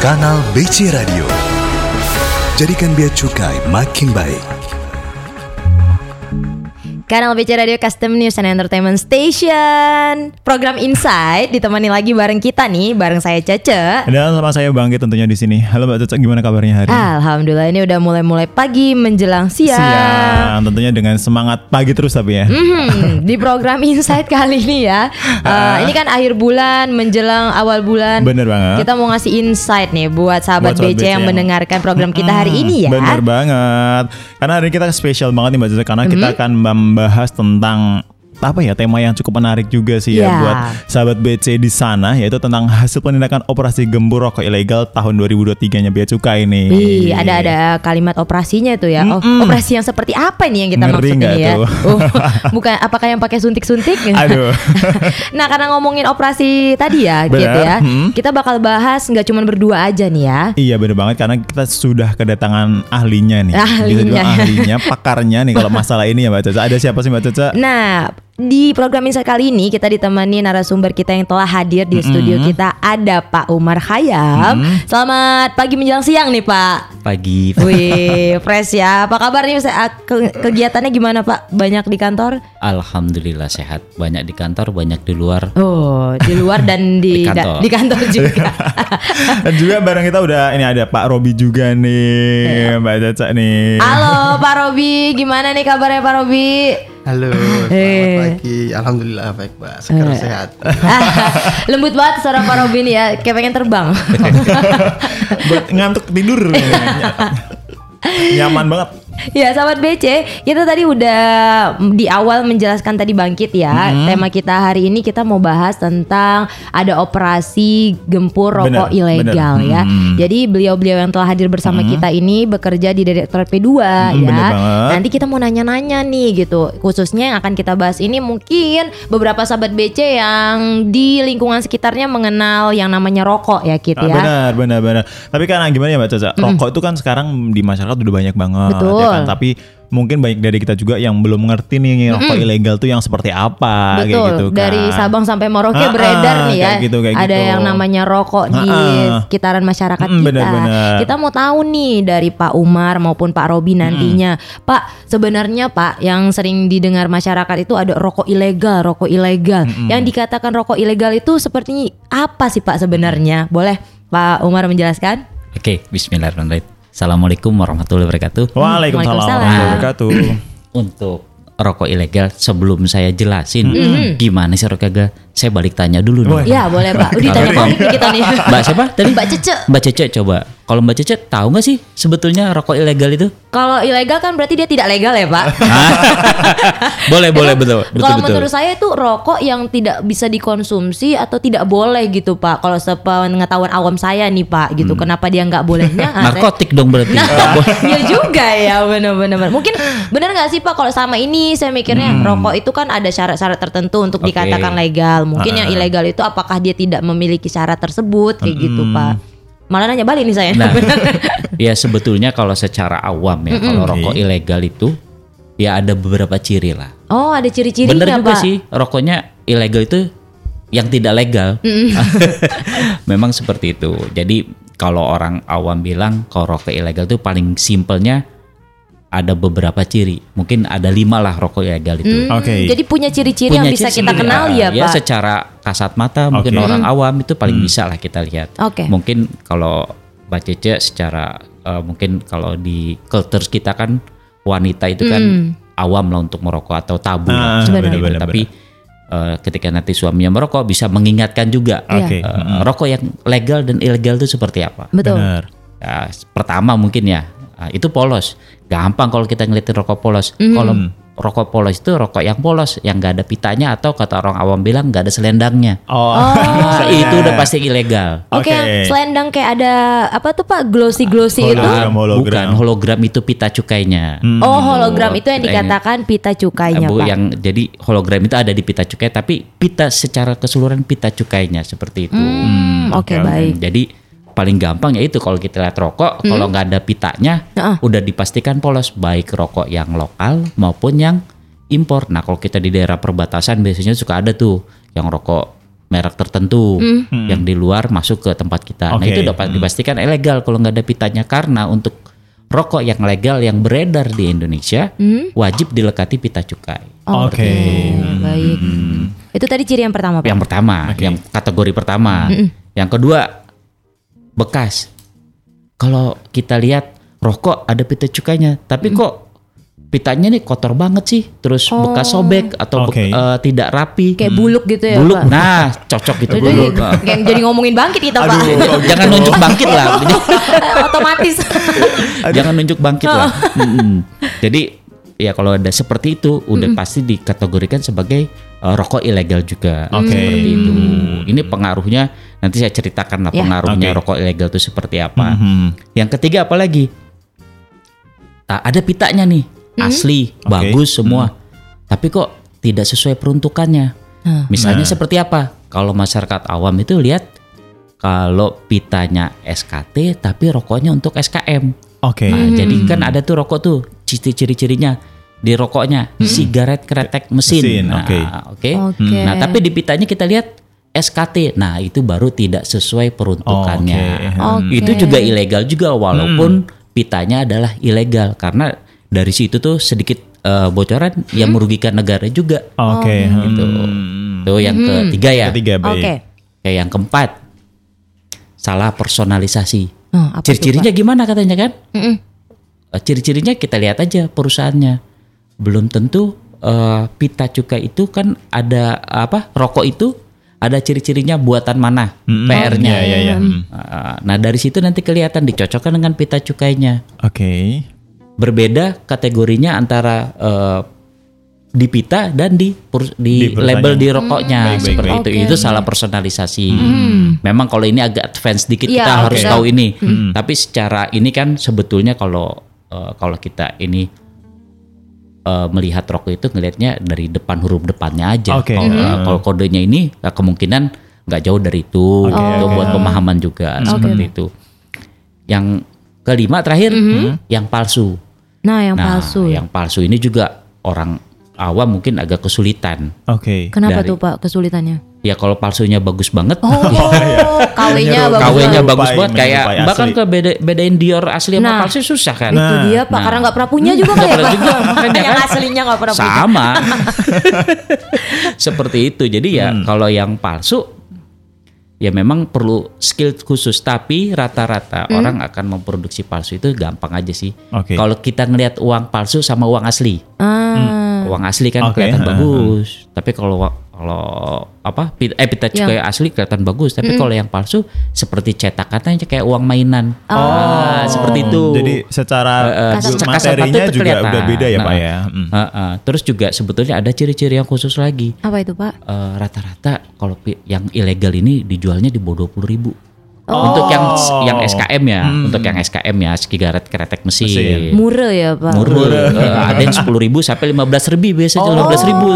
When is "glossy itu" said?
271.04-271.60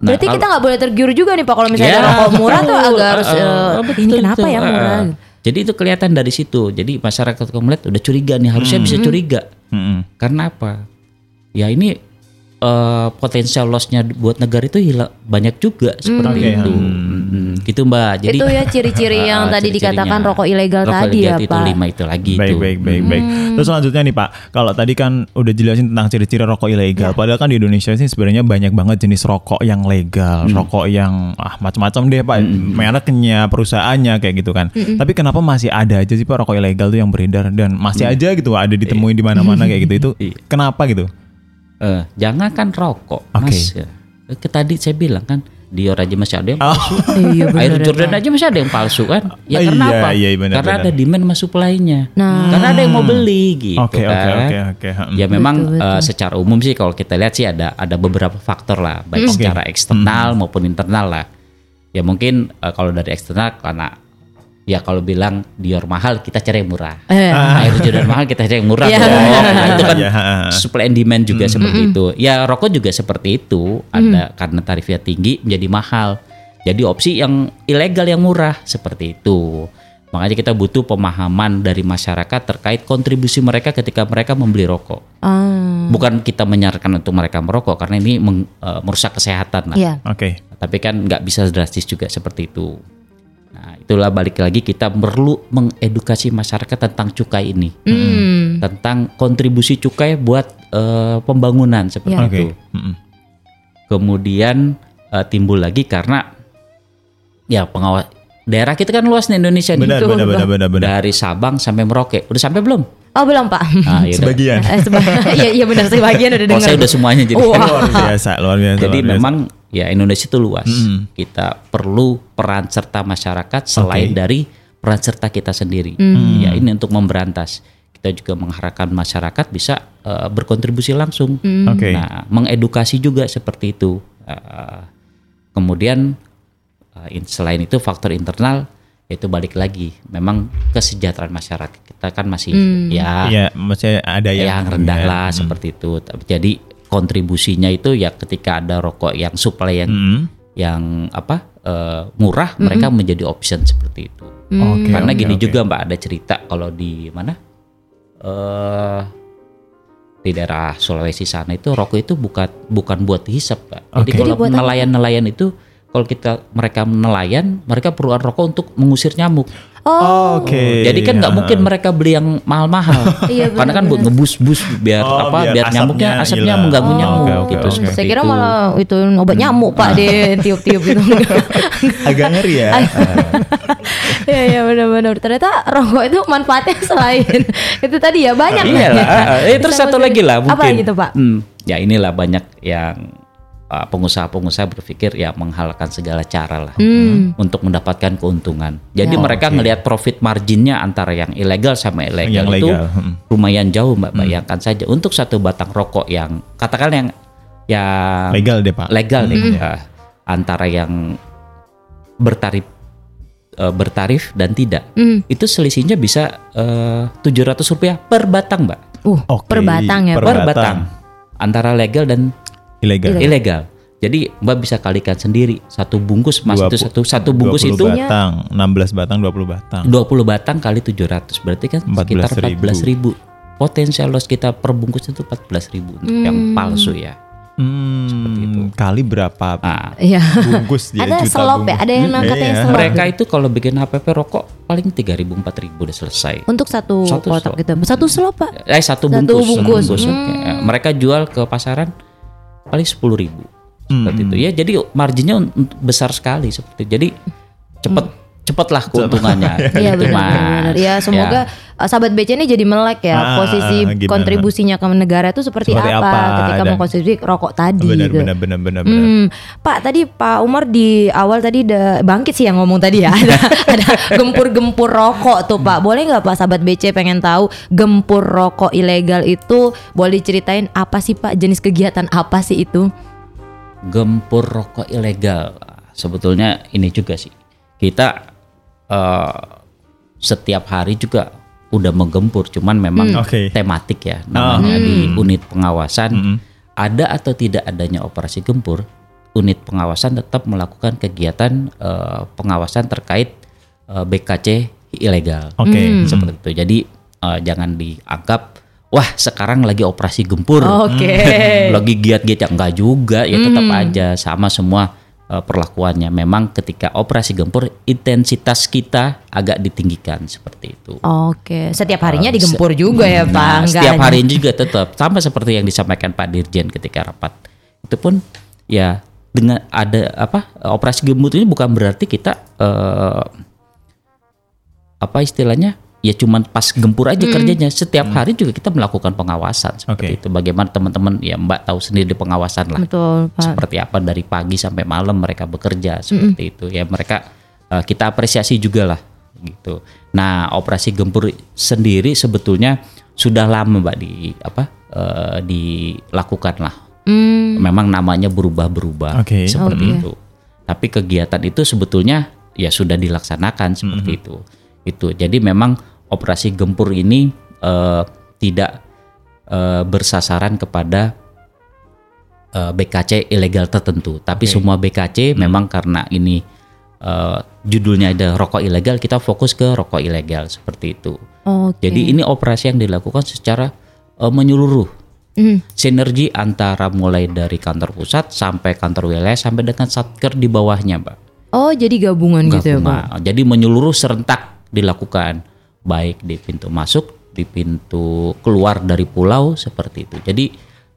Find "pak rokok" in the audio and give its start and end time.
36.24-36.54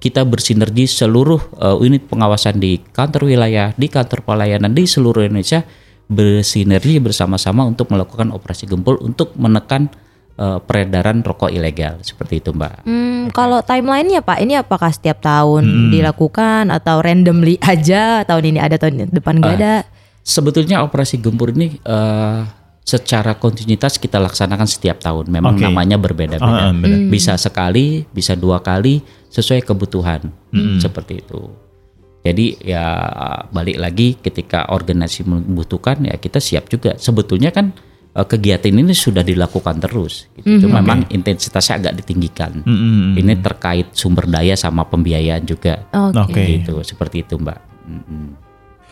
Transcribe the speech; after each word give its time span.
kita 0.03 0.27
bersinergi 0.27 0.84
seluruh 0.84 1.39
uh, 1.63 1.77
unit 1.80 2.03
pengawasan 2.12 2.60
di 2.60 2.82
kantor 2.92 3.32
wilayah, 3.32 3.72
di 3.80 3.88
kantor 3.88 4.27
pelayanan 4.27 4.75
di 4.75 4.84
seluruh 4.84 5.24
Indonesia 5.24 5.63
bersinergi 6.12 7.00
bersama-sama 7.00 7.63
untuk 7.63 7.88
melakukan 7.88 8.36
operasi 8.36 8.68
gempur 8.68 9.00
untuk 9.00 9.32
menekan 9.39 9.88
uh, 10.36 10.60
peredaran 10.60 11.24
rokok 11.24 11.48
ilegal 11.48 12.03
seperti 12.03 12.44
itu, 12.44 12.51
Mbak. 12.51 12.84
Hmm, 12.84 13.32
kalau 13.32 13.63
timelinenya 13.63 14.20
Pak, 14.20 14.44
ini 14.44 14.60
apakah 14.60 14.92
setiap 14.92 15.24
tahun 15.24 15.88
dilakukan 15.96 16.68
atau 16.68 17.00
randomly 17.00 17.56
aja 17.74 18.27
tahun 18.27 18.44
ini 18.51 18.60
ada 18.60 18.75
tahun 18.75 19.08
depan 19.08 19.39
nggak 19.39 19.56
ada? 19.56 19.75
Sebetulnya 20.24 20.84
operasi 20.84 21.20
gempur 21.20 21.56
ini 21.56 21.80
eh, 21.80 22.39
secara 22.84 23.40
kontinuitas 23.40 23.96
kita 23.96 24.20
laksanakan 24.20 24.68
setiap 24.68 25.00
tahun. 25.00 25.32
Memang 25.32 25.56
Oke. 25.56 25.63
namanya 25.63 25.96
berbeda-beda. 25.96 26.70
Ah, 26.70 26.75
benar. 26.75 27.08
Bisa 27.08 27.40
sekali, 27.40 28.04
bisa 28.12 28.36
dua 28.36 28.60
kali 28.60 29.00
sesuai 29.32 29.63
kebutuhan 29.63 30.30
seperti 30.78 31.24
itu. 31.24 31.50
Jadi 32.24 32.56
ya 32.63 32.88
balik 33.52 33.75
lagi 33.80 34.16
ketika 34.16 34.72
organisasi 34.72 35.28
membutuhkan 35.28 36.08
ya 36.08 36.16
kita 36.16 36.40
siap 36.40 36.72
juga. 36.72 36.96
Sebetulnya 36.96 37.52
kan 37.52 37.75
eh, 38.16 38.24
kegiatan 38.24 38.72
ini 38.72 38.96
sudah 38.96 39.24
dilakukan 39.24 39.84
terus. 39.84 40.32
Gitu. 40.40 40.68
Cuma 40.68 40.80
memang 40.80 41.04
intensitasnya 41.12 41.84
agak 41.84 42.04
ditinggikan. 42.04 42.63
Mm-mm. 42.63 43.20
Ini 43.20 43.44
terkait 43.44 43.92
sumber 43.92 44.32
daya 44.32 44.56
sama 44.56 44.88
pembiayaan 44.88 45.44
juga. 45.44 45.84
Oke. 45.92 46.32
Oke. 46.32 46.44
Gitu 46.63 46.80
seperti 46.84 47.28
itu 47.28 47.36
Mbak. 47.36 47.60
Mm-mm. 47.92 48.42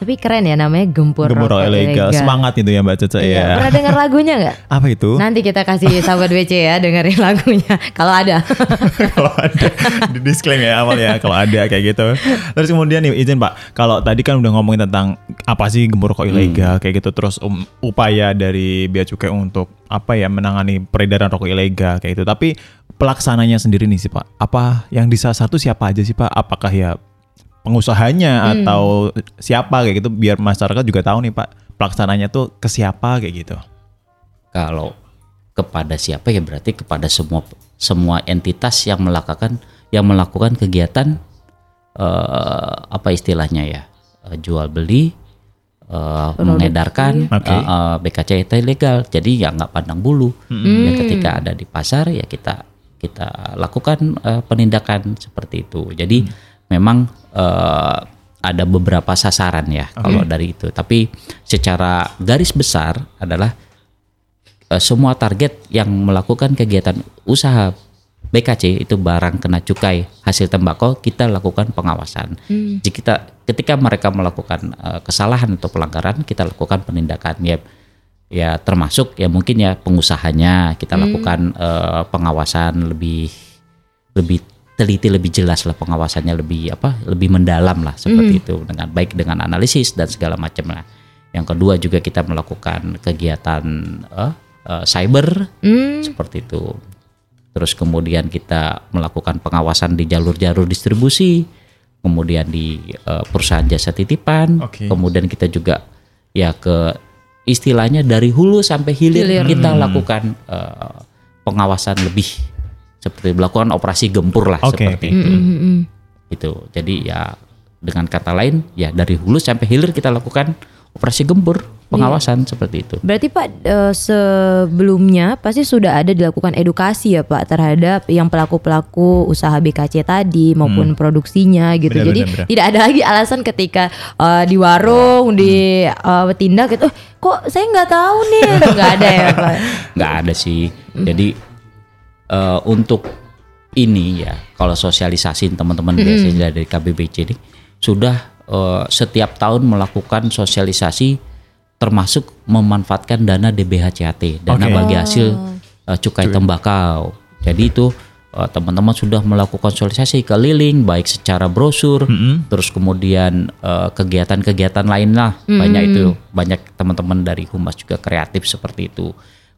Tapi 0.01 0.17
keren 0.17 0.49
ya 0.49 0.57
namanya 0.57 0.89
gempur, 0.89 1.29
Gempur 1.29 1.45
rokok 1.45 1.69
ilegal. 1.69 2.09
Semangat 2.09 2.57
itu 2.57 2.73
ya 2.73 2.81
Mbak 2.81 3.05
Caca 3.05 3.21
Iya. 3.21 3.37
ya. 3.37 3.45
Pernah 3.61 3.69
dengar 3.77 3.93
lagunya 3.93 4.33
nggak? 4.41 4.55
Apa 4.81 4.85
itu? 4.89 5.11
Nanti 5.21 5.39
kita 5.45 5.61
kasih 5.61 6.01
sahabat 6.01 6.33
WC 6.41 6.51
ya 6.57 6.81
dengerin 6.81 7.21
lagunya 7.21 7.77
kalau 7.93 8.09
ada. 8.09 8.41
kalau 9.13 9.29
ada 9.37 9.67
di 10.09 10.19
disclaim 10.25 10.65
ya 10.65 10.81
awal 10.81 10.97
ya 10.97 11.21
kalau 11.21 11.37
ada 11.37 11.69
kayak 11.69 11.93
gitu. 11.93 12.17
Terus 12.57 12.67
kemudian 12.73 13.05
nih 13.05 13.13
izin 13.13 13.37
Pak, 13.37 13.77
kalau 13.77 14.01
tadi 14.01 14.25
kan 14.25 14.41
udah 14.41 14.49
ngomongin 14.57 14.89
tentang 14.89 15.21
apa 15.45 15.69
sih 15.69 15.85
gempur 15.85 16.17
rokok 16.17 16.25
ilegal 16.25 16.81
kayak 16.81 16.97
gitu 16.97 17.13
terus 17.13 17.37
um, 17.37 17.61
upaya 17.85 18.33
dari 18.33 18.89
Bea 18.89 19.05
Cukai 19.05 19.29
untuk 19.29 19.69
apa 19.85 20.17
ya 20.17 20.33
menangani 20.33 20.81
peredaran 20.81 21.29
rokok 21.29 21.45
ilegal 21.45 22.01
kayak 22.01 22.17
gitu. 22.17 22.25
Tapi 22.25 22.57
pelaksananya 22.97 23.61
sendiri 23.61 23.85
nih 23.85 24.01
sih 24.01 24.09
Pak. 24.09 24.41
Apa 24.41 24.89
yang 24.89 25.13
disasar 25.13 25.45
tuh 25.45 25.61
siapa 25.61 25.93
aja 25.93 26.01
sih 26.01 26.17
Pak? 26.17 26.33
Apakah 26.33 26.73
ya 26.73 26.97
pengusahanya 27.61 28.57
atau 28.57 29.13
siapa 29.37 29.85
kayak 29.85 30.01
gitu 30.01 30.09
biar 30.09 30.41
masyarakat 30.41 30.81
juga 30.81 31.01
tahu 31.05 31.29
nih 31.29 31.33
Pak 31.33 31.77
pelaksananya 31.77 32.29
tuh 32.29 32.53
ke 32.57 32.69
siapa 32.69 33.21
kayak 33.21 33.33
gitu. 33.45 33.57
kalau 34.51 34.91
kepada 35.55 35.95
siapa 35.95 36.31
ya 36.31 36.41
berarti 36.43 36.75
kepada 36.75 37.07
semua 37.07 37.43
semua 37.77 38.19
entitas 38.25 38.83
yang 38.87 38.99
melakukan 39.03 39.59
yang 39.91 40.07
melakukan 40.07 40.55
kegiatan 40.55 41.19
eh, 41.95 42.75
apa 42.87 43.09
istilahnya 43.11 43.63
ya 43.67 43.81
eh, 44.31 44.37
jual 44.39 44.71
beli 44.71 45.11
eh, 45.91 46.29
mengedarkan 46.39 47.27
Oke. 47.29 47.51
eh, 47.51 47.63
eh, 47.63 47.95
BKC 47.99 48.29
itu 48.47 48.55
ilegal. 48.59 48.97
Jadi 49.07 49.31
ya 49.43 49.51
nggak 49.51 49.71
pandang 49.75 49.99
bulu. 49.99 50.31
Ya 50.51 50.91
ketika 50.95 51.43
ada 51.43 51.51
di 51.51 51.65
pasar 51.67 52.07
ya 52.11 52.23
kita 52.23 52.63
kita 53.01 53.57
lakukan 53.59 54.15
eh, 54.23 54.41
penindakan 54.45 55.19
seperti 55.19 55.67
itu. 55.67 55.91
Jadi 55.91 56.23
memang 56.71 57.11
eh, 57.35 57.99
ada 58.41 58.63
beberapa 58.65 59.13
sasaran 59.13 59.67
ya 59.69 59.91
kalau 59.91 60.23
dari 60.25 60.55
itu. 60.55 60.71
Tapi 60.71 61.11
secara 61.43 62.07
garis 62.17 62.55
besar 62.55 62.97
adalah 63.19 63.51
eh, 64.71 64.81
semua 64.81 65.13
target 65.19 65.67
yang 65.67 65.91
melakukan 65.91 66.55
kegiatan 66.55 66.95
usaha 67.27 67.75
BKC 68.31 68.87
itu 68.87 68.95
barang 68.95 69.43
kena 69.43 69.59
cukai 69.59 70.07
hasil 70.23 70.47
tembakau 70.47 70.95
kita 70.97 71.27
lakukan 71.27 71.75
pengawasan. 71.75 72.39
Jika 72.79 72.95
kita 72.95 73.15
ketika 73.49 73.73
mereka 73.75 74.07
melakukan 74.09 74.71
eh, 74.71 74.99
kesalahan 75.03 75.59
atau 75.59 75.67
pelanggaran 75.67 76.23
kita 76.23 76.47
lakukan 76.47 76.81
penindakan. 76.87 77.37
Ya 77.43 77.57
ya 78.31 78.55
termasuk 78.55 79.19
ya 79.19 79.27
mungkin 79.27 79.59
ya 79.59 79.75
pengusahanya. 79.75 80.79
Kita 80.79 80.95
lakukan 80.95 81.51
eh, 81.51 82.01
pengawasan 82.07 82.87
lebih 82.87 83.27
lebih 84.15 84.39
teliti 84.81 85.13
lebih 85.13 85.29
jelas 85.29 85.61
lah 85.69 85.77
pengawasannya 85.77 86.33
lebih 86.41 86.73
apa 86.73 86.97
lebih 87.05 87.29
mendalam 87.29 87.85
lah 87.85 87.93
seperti 87.93 88.41
itu 88.41 88.65
dengan 88.65 88.89
baik 88.89 89.13
dengan 89.13 89.45
analisis 89.45 89.93
dan 89.93 90.09
segala 90.09 90.33
macam 90.41 90.73
lah. 90.73 90.81
Yang 91.31 91.45
kedua 91.53 91.73
juga 91.77 92.01
kita 92.01 92.25
melakukan 92.25 92.97
kegiatan 92.97 93.63
eh, 94.09 94.33
eh, 94.65 94.83
cyber 94.89 95.47
Hmm. 95.61 96.01
seperti 96.01 96.41
itu. 96.41 96.73
Terus 97.51 97.71
kemudian 97.77 98.25
kita 98.31 98.89
melakukan 98.89 99.37
pengawasan 99.43 99.93
di 99.99 100.07
jalur-jalur 100.07 100.63
distribusi, 100.65 101.45
kemudian 102.01 102.49
di 102.49 102.81
eh, 102.91 103.23
perusahaan 103.29 103.63
jasa 103.69 103.93
titipan, 103.93 104.59
Oke. 104.65 104.89
kemudian 104.89 105.29
kita 105.29 105.45
juga 105.45 105.85
ya 106.33 106.51
ke 106.57 106.95
istilahnya 107.45 108.01
dari 108.01 108.33
hulu 108.33 108.59
sampai 108.65 108.91
hilir, 108.97 109.23
Hilir. 109.27 109.45
kita 109.45 109.71
lakukan 109.77 110.33
eh, 110.49 110.95
pengawasan 111.45 112.01
lebih 112.05 112.27
seperti 113.01 113.33
melakukan 113.33 113.73
operasi 113.73 114.13
gempur 114.13 114.45
lah 114.45 114.61
Oke, 114.61 114.85
seperti 114.85 115.05
itu. 115.09 115.25
Hmm, 115.33 115.57
hmm. 115.57 115.79
Gitu. 116.29 116.51
Jadi 116.69 116.95
ya 117.09 117.33
dengan 117.81 118.05
kata 118.05 118.31
lain 118.37 118.61
ya 118.77 118.93
dari 118.93 119.17
hulu 119.17 119.41
sampai 119.41 119.65
hilir 119.65 119.89
kita 119.89 120.13
lakukan 120.13 120.53
operasi 120.93 121.25
gempur 121.25 121.65
pengawasan 121.89 122.47
seperti 122.47 122.83
itu. 122.87 122.95
Berarti 123.03 123.27
Pak 123.27 123.45
eh, 123.63 123.93
sebelumnya 123.95 125.35
pasti 125.35 125.65
sudah 125.67 125.99
ada 125.99 126.15
dilakukan 126.15 126.55
edukasi 126.55 127.19
ya 127.19 127.23
Pak 127.23 127.47
terhadap 127.51 128.07
yang 128.07 128.31
pelaku-pelaku 128.31 129.27
usaha 129.27 129.55
BKC 129.59 130.03
tadi 130.07 130.55
maupun 130.55 130.95
produksinya 130.95 131.75
gitu. 131.75 131.95
Benar, 131.95 132.07
Jadi 132.11 132.21
benar, 132.23 132.35
benar. 132.37 132.47
tidak 132.47 132.65
ada 132.71 132.79
lagi 132.87 133.01
alasan 133.03 133.41
ketika 133.43 133.83
eh, 134.19 134.43
di 134.47 134.55
warung 134.55 135.35
di 135.35 135.83
eh, 135.89 136.33
tindak 136.39 136.75
gitu. 136.75 136.87
"Eh, 136.87 136.93
kok 137.19 137.49
saya 137.51 137.65
nggak 137.67 137.89
tahu 137.91 138.17
nih, 138.29 138.43
nggak 138.77 138.89
ada 138.99 139.09
ya 139.09 139.27
Pak. 139.35 139.53
nggak 139.97 140.11
ada 140.23 140.33
sih. 140.35 140.71
Jadi 140.95 141.50
eh, 142.31 142.59
untuk 142.65 143.03
ini 143.75 144.23
ya, 144.23 144.35
kalau 144.55 144.75
sosialisasi 144.75 145.51
teman-teman 145.55 145.95
biasanya 145.95 146.51
dari 146.51 146.67
KBBC 146.67 147.15
ini 147.27 147.35
sudah 147.79 148.15
eh, 148.47 148.83
setiap 148.87 149.35
tahun 149.35 149.67
melakukan 149.67 150.31
sosialisasi 150.31 151.19
termasuk 151.81 152.29
memanfaatkan 152.45 153.25
dana 153.25 153.49
DBHCAT, 153.49 154.45
dana 154.45 154.65
Oke. 154.69 154.75
bagi 154.75 154.95
hasil 154.95 155.27
eh, 155.87 155.97
cukai 155.99 156.31
tembakau. 156.31 157.15
Jadi 157.41 157.63
itu 157.67 157.91
teman-teman 158.31 158.95
sudah 158.95 159.19
melakukan 159.27 159.75
sosialisasi 159.75 160.23
keliling 160.23 160.87
baik 160.87 161.03
secara 161.03 161.51
brosur, 161.51 162.07
terus 162.47 162.71
kemudian 162.71 163.51
kegiatan-kegiatan 163.91 164.87
lain 164.87 165.11
lah 165.11 165.35
banyak 165.43 165.91
itu 165.91 166.15
banyak 166.31 166.63
teman-teman 166.79 167.27
dari 167.27 167.43
humas 167.51 167.75
juga 167.75 167.99
kreatif 167.99 168.47
seperti 168.47 168.87
itu. 168.87 169.11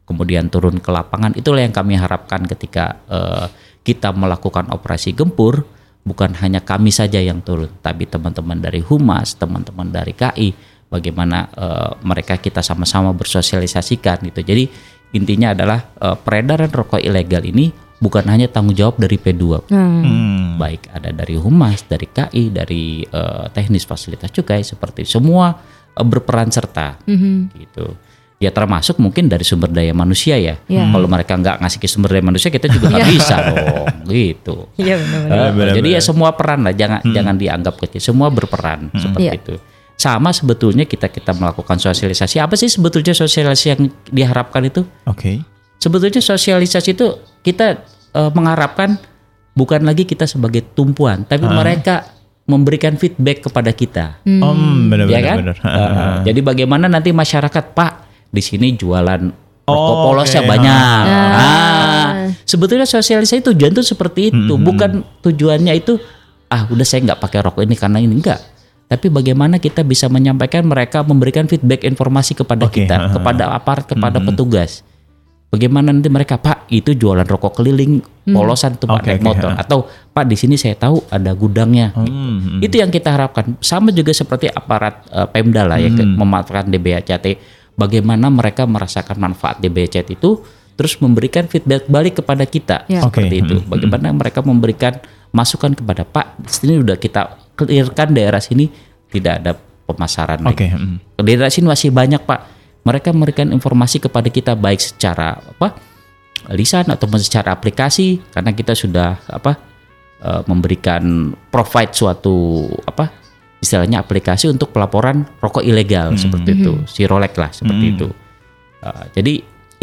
Kemudian 0.04 0.52
turun 0.52 0.84
ke 0.84 0.92
lapangan 0.92 1.32
itulah 1.32 1.64
yang 1.64 1.72
kami 1.72 1.96
harapkan 1.96 2.44
ketika 2.44 3.00
eh, 3.08 3.46
kita 3.84 4.12
melakukan 4.12 4.68
operasi 4.68 5.16
gempur 5.16 5.64
bukan 6.04 6.36
hanya 6.44 6.60
kami 6.60 6.92
saja 6.92 7.16
yang 7.16 7.40
turun, 7.40 7.72
tapi 7.80 8.04
teman-teman 8.04 8.60
dari 8.60 8.84
humas, 8.84 9.40
teman-teman 9.40 9.88
dari 9.88 10.12
KI, 10.12 10.52
bagaimana 10.92 11.48
eh, 11.56 11.90
mereka 12.04 12.36
kita 12.36 12.60
sama-sama 12.60 13.16
bersosialisasikan 13.16 14.28
gitu. 14.28 14.44
Jadi 14.44 14.68
intinya 15.16 15.56
adalah 15.56 15.80
eh, 15.96 16.16
peredaran 16.20 16.68
rokok 16.68 17.00
ilegal 17.00 17.40
ini 17.48 17.72
bukan 18.04 18.28
hanya 18.28 18.52
tanggung 18.52 18.76
jawab 18.76 19.00
dari 19.00 19.16
P2 19.16 19.72
Hmm. 20.04 20.60
baik 20.60 20.92
ada 20.92 21.10
dari 21.10 21.40
humas, 21.40 21.88
dari 21.88 22.04
KI, 22.04 22.52
dari 22.52 23.00
eh, 23.00 23.44
teknis 23.56 23.88
fasilitas 23.88 24.28
cukai 24.28 24.60
seperti 24.60 25.08
semua 25.08 25.56
eh, 25.96 26.04
berperan 26.04 26.52
serta 26.52 27.00
gitu. 27.56 27.96
Ya 28.44 28.52
termasuk 28.52 29.00
mungkin 29.00 29.32
dari 29.32 29.40
sumber 29.40 29.72
daya 29.72 29.96
manusia 29.96 30.36
ya. 30.36 30.60
Iya. 30.68 30.92
Kalau 30.92 31.08
mereka 31.08 31.32
nggak 31.40 31.64
ngasih 31.64 31.78
ke 31.80 31.88
sumber 31.88 32.12
daya 32.12 32.24
manusia 32.28 32.52
kita 32.52 32.68
juga 32.68 32.92
nggak 32.92 33.08
bisa 33.08 33.34
dong 33.48 33.56
gitu. 34.12 34.68
Iya 34.76 35.00
benar. 35.00 35.20
Eh, 35.24 35.50
benar, 35.56 35.72
jadi 35.80 35.88
ya 35.96 36.00
semua 36.04 36.36
peran 36.36 36.60
lah, 36.60 36.76
jangan 36.76 37.00
jangan 37.08 37.34
dianggap 37.34 37.74
kecil. 37.80 38.04
Semua 38.04 38.28
berperan 38.28 38.92
seperti 38.92 39.24
Iya. 39.24 39.32
itu. 39.40 39.54
Sama 39.96 40.28
sebetulnya 40.30 40.84
kita 40.84 41.08
kita 41.08 41.32
melakukan 41.32 41.80
sosialisasi. 41.80 42.36
Apa 42.36 42.52
sih 42.54 42.68
sebetulnya 42.68 43.16
sosialisasi 43.16 43.66
yang 43.72 43.80
diharapkan 44.10 44.60
itu? 44.66 44.84
Oke. 45.08 45.40
Sebetulnya 45.80 46.20
sosialisasi 46.20 46.92
itu 46.92 47.06
kita 47.40 47.80
eh, 48.12 48.30
mengharapkan 48.36 49.00
bukan 49.54 49.86
lagi 49.86 50.04
kita 50.04 50.26
sebagai 50.26 50.66
tumpuan, 50.74 51.22
tapi 51.24 51.46
mereka 51.46 52.10
memberikan 52.44 52.98
feedback 53.00 53.40
kepada 53.40 53.72
kita. 53.72 54.20
Om 54.20 54.90
benar 54.92 55.06
ya 55.08 55.40
benar 55.40 55.56
kan? 55.56 55.64
Eh, 55.64 56.16
jadi 56.28 56.40
bagaimana 56.42 56.90
nanti 56.90 57.08
masyarakat, 57.08 57.64
Pak, 57.72 57.92
di 58.34 58.42
sini 58.42 58.74
jualan 58.74 59.22
rokok 59.64 59.94
Oh, 59.94 60.10
polosnya 60.10 60.42
oke. 60.42 60.50
banyak. 60.50 60.74
Ah. 60.76 61.04
Ah, 61.32 62.08
Sebetulnya 62.44 62.84
sosialisasi 62.84 63.40
tujuan 63.46 63.72
itu 63.72 63.80
seperti 63.80 64.28
itu, 64.28 64.54
bukan 64.56 64.90
tujuannya 65.22 65.72
itu 65.72 65.96
ah 66.46 66.66
udah 66.66 66.82
saya 66.82 67.00
nggak 67.02 67.18
pakai 67.18 67.40
rokok 67.40 67.62
ini 67.62 67.72
karena 67.72 67.98
ini 67.98 68.12
enggak. 68.12 68.42
Tapi 68.84 69.08
bagaimana 69.08 69.56
kita 69.56 69.80
bisa 69.80 70.06
menyampaikan 70.06 70.60
mereka 70.62 71.00
memberikan 71.00 71.48
feedback 71.48 71.82
informasi 71.82 72.36
kepada 72.36 72.68
Oke, 72.68 72.84
kita, 72.84 73.08
kepada 73.10 73.50
aparat, 73.50 73.88
kepada 73.88 74.20
petugas. 74.20 74.84
Bagaimana 75.48 75.88
nanti 75.88 76.10
mereka 76.10 76.34
Pak 76.34 76.66
itu 76.68 76.92
jualan 76.92 77.22
rokok 77.22 77.56
keliling 77.56 78.02
polosan 78.26 78.74
tuh 78.74 78.84
Pak 78.84 79.00
naik 79.00 79.22
oke, 79.22 79.24
motor 79.24 79.50
atau 79.54 79.78
Pak 79.86 80.26
di 80.26 80.34
sini 80.34 80.58
saya 80.58 80.74
tahu 80.74 80.98
ada 81.08 81.30
gudangnya. 81.30 81.94
gitu. 81.96 82.10
Hmm, 82.10 82.58
Itu 82.58 82.74
yang 82.76 82.90
kita 82.90 83.14
harapkan. 83.14 83.54
Sama 83.58 83.88
juga 83.88 84.10
seperti 84.10 84.46
aparat 84.46 85.06
eh, 85.08 85.26
Pemda 85.26 85.62
lah 85.62 85.78
ya 85.78 85.88
ke- 85.88 86.04
memanfaatkan 86.04 86.68
DBHCT. 86.68 87.26
Bagaimana 87.74 88.30
mereka 88.30 88.64
merasakan 88.64 89.18
manfaat 89.18 89.58
DBHCT 89.58 90.14
itu 90.14 90.38
terus 90.74 90.98
memberikan 90.98 91.46
feedback 91.46 91.86
balik 91.86 92.22
kepada 92.22 92.46
kita 92.46 92.86
Ya. 92.86 93.02
seperti 93.02 93.42
itu. 93.42 93.56
Bagaimana 93.66 94.10
mereka 94.10 94.42
memberikan 94.42 94.98
masukan 95.30 95.74
kepada 95.74 96.02
Pak, 96.02 96.38
di 96.38 96.50
sini 96.50 96.74
udah 96.78 96.94
kita 96.94 97.34
clearkan 97.54 98.14
daerah 98.14 98.38
sini 98.38 98.70
tidak 99.10 99.42
ada 99.42 99.52
pemasaran 99.86 100.42
Oke, 100.46 100.66
lagi. 100.66 100.78
mm. 100.78 100.96
Di 101.18 101.32
daerah 101.34 101.50
sini 101.50 101.66
masih 101.66 101.90
banyak 101.90 102.22
Pak. 102.22 102.40
Mereka 102.84 103.10
memberikan 103.10 103.48
informasi 103.48 103.96
kepada 103.98 104.28
kita 104.28 104.52
baik 104.54 104.76
secara 104.78 105.40
apa 105.40 105.72
lisan 106.52 106.84
ataupun 106.84 107.16
secara 107.16 107.56
aplikasi 107.56 108.20
karena 108.28 108.52
kita 108.52 108.76
sudah 108.76 109.16
apa 109.24 109.56
eh, 110.20 110.42
memberikan 110.44 111.32
provide 111.48 111.96
suatu 111.96 112.68
apa 112.84 113.23
istilahnya 113.64 114.04
aplikasi 114.04 114.52
untuk 114.52 114.70
pelaporan 114.70 115.24
rokok 115.40 115.64
ilegal 115.64 116.12
seperti 116.20 116.60
itu. 116.60 116.72
Si 116.84 117.08
Rolex 117.08 117.32
lah 117.40 117.50
seperti 117.50 117.84
itu. 117.96 118.08
Eh, 118.84 119.04
jadi 119.16 119.34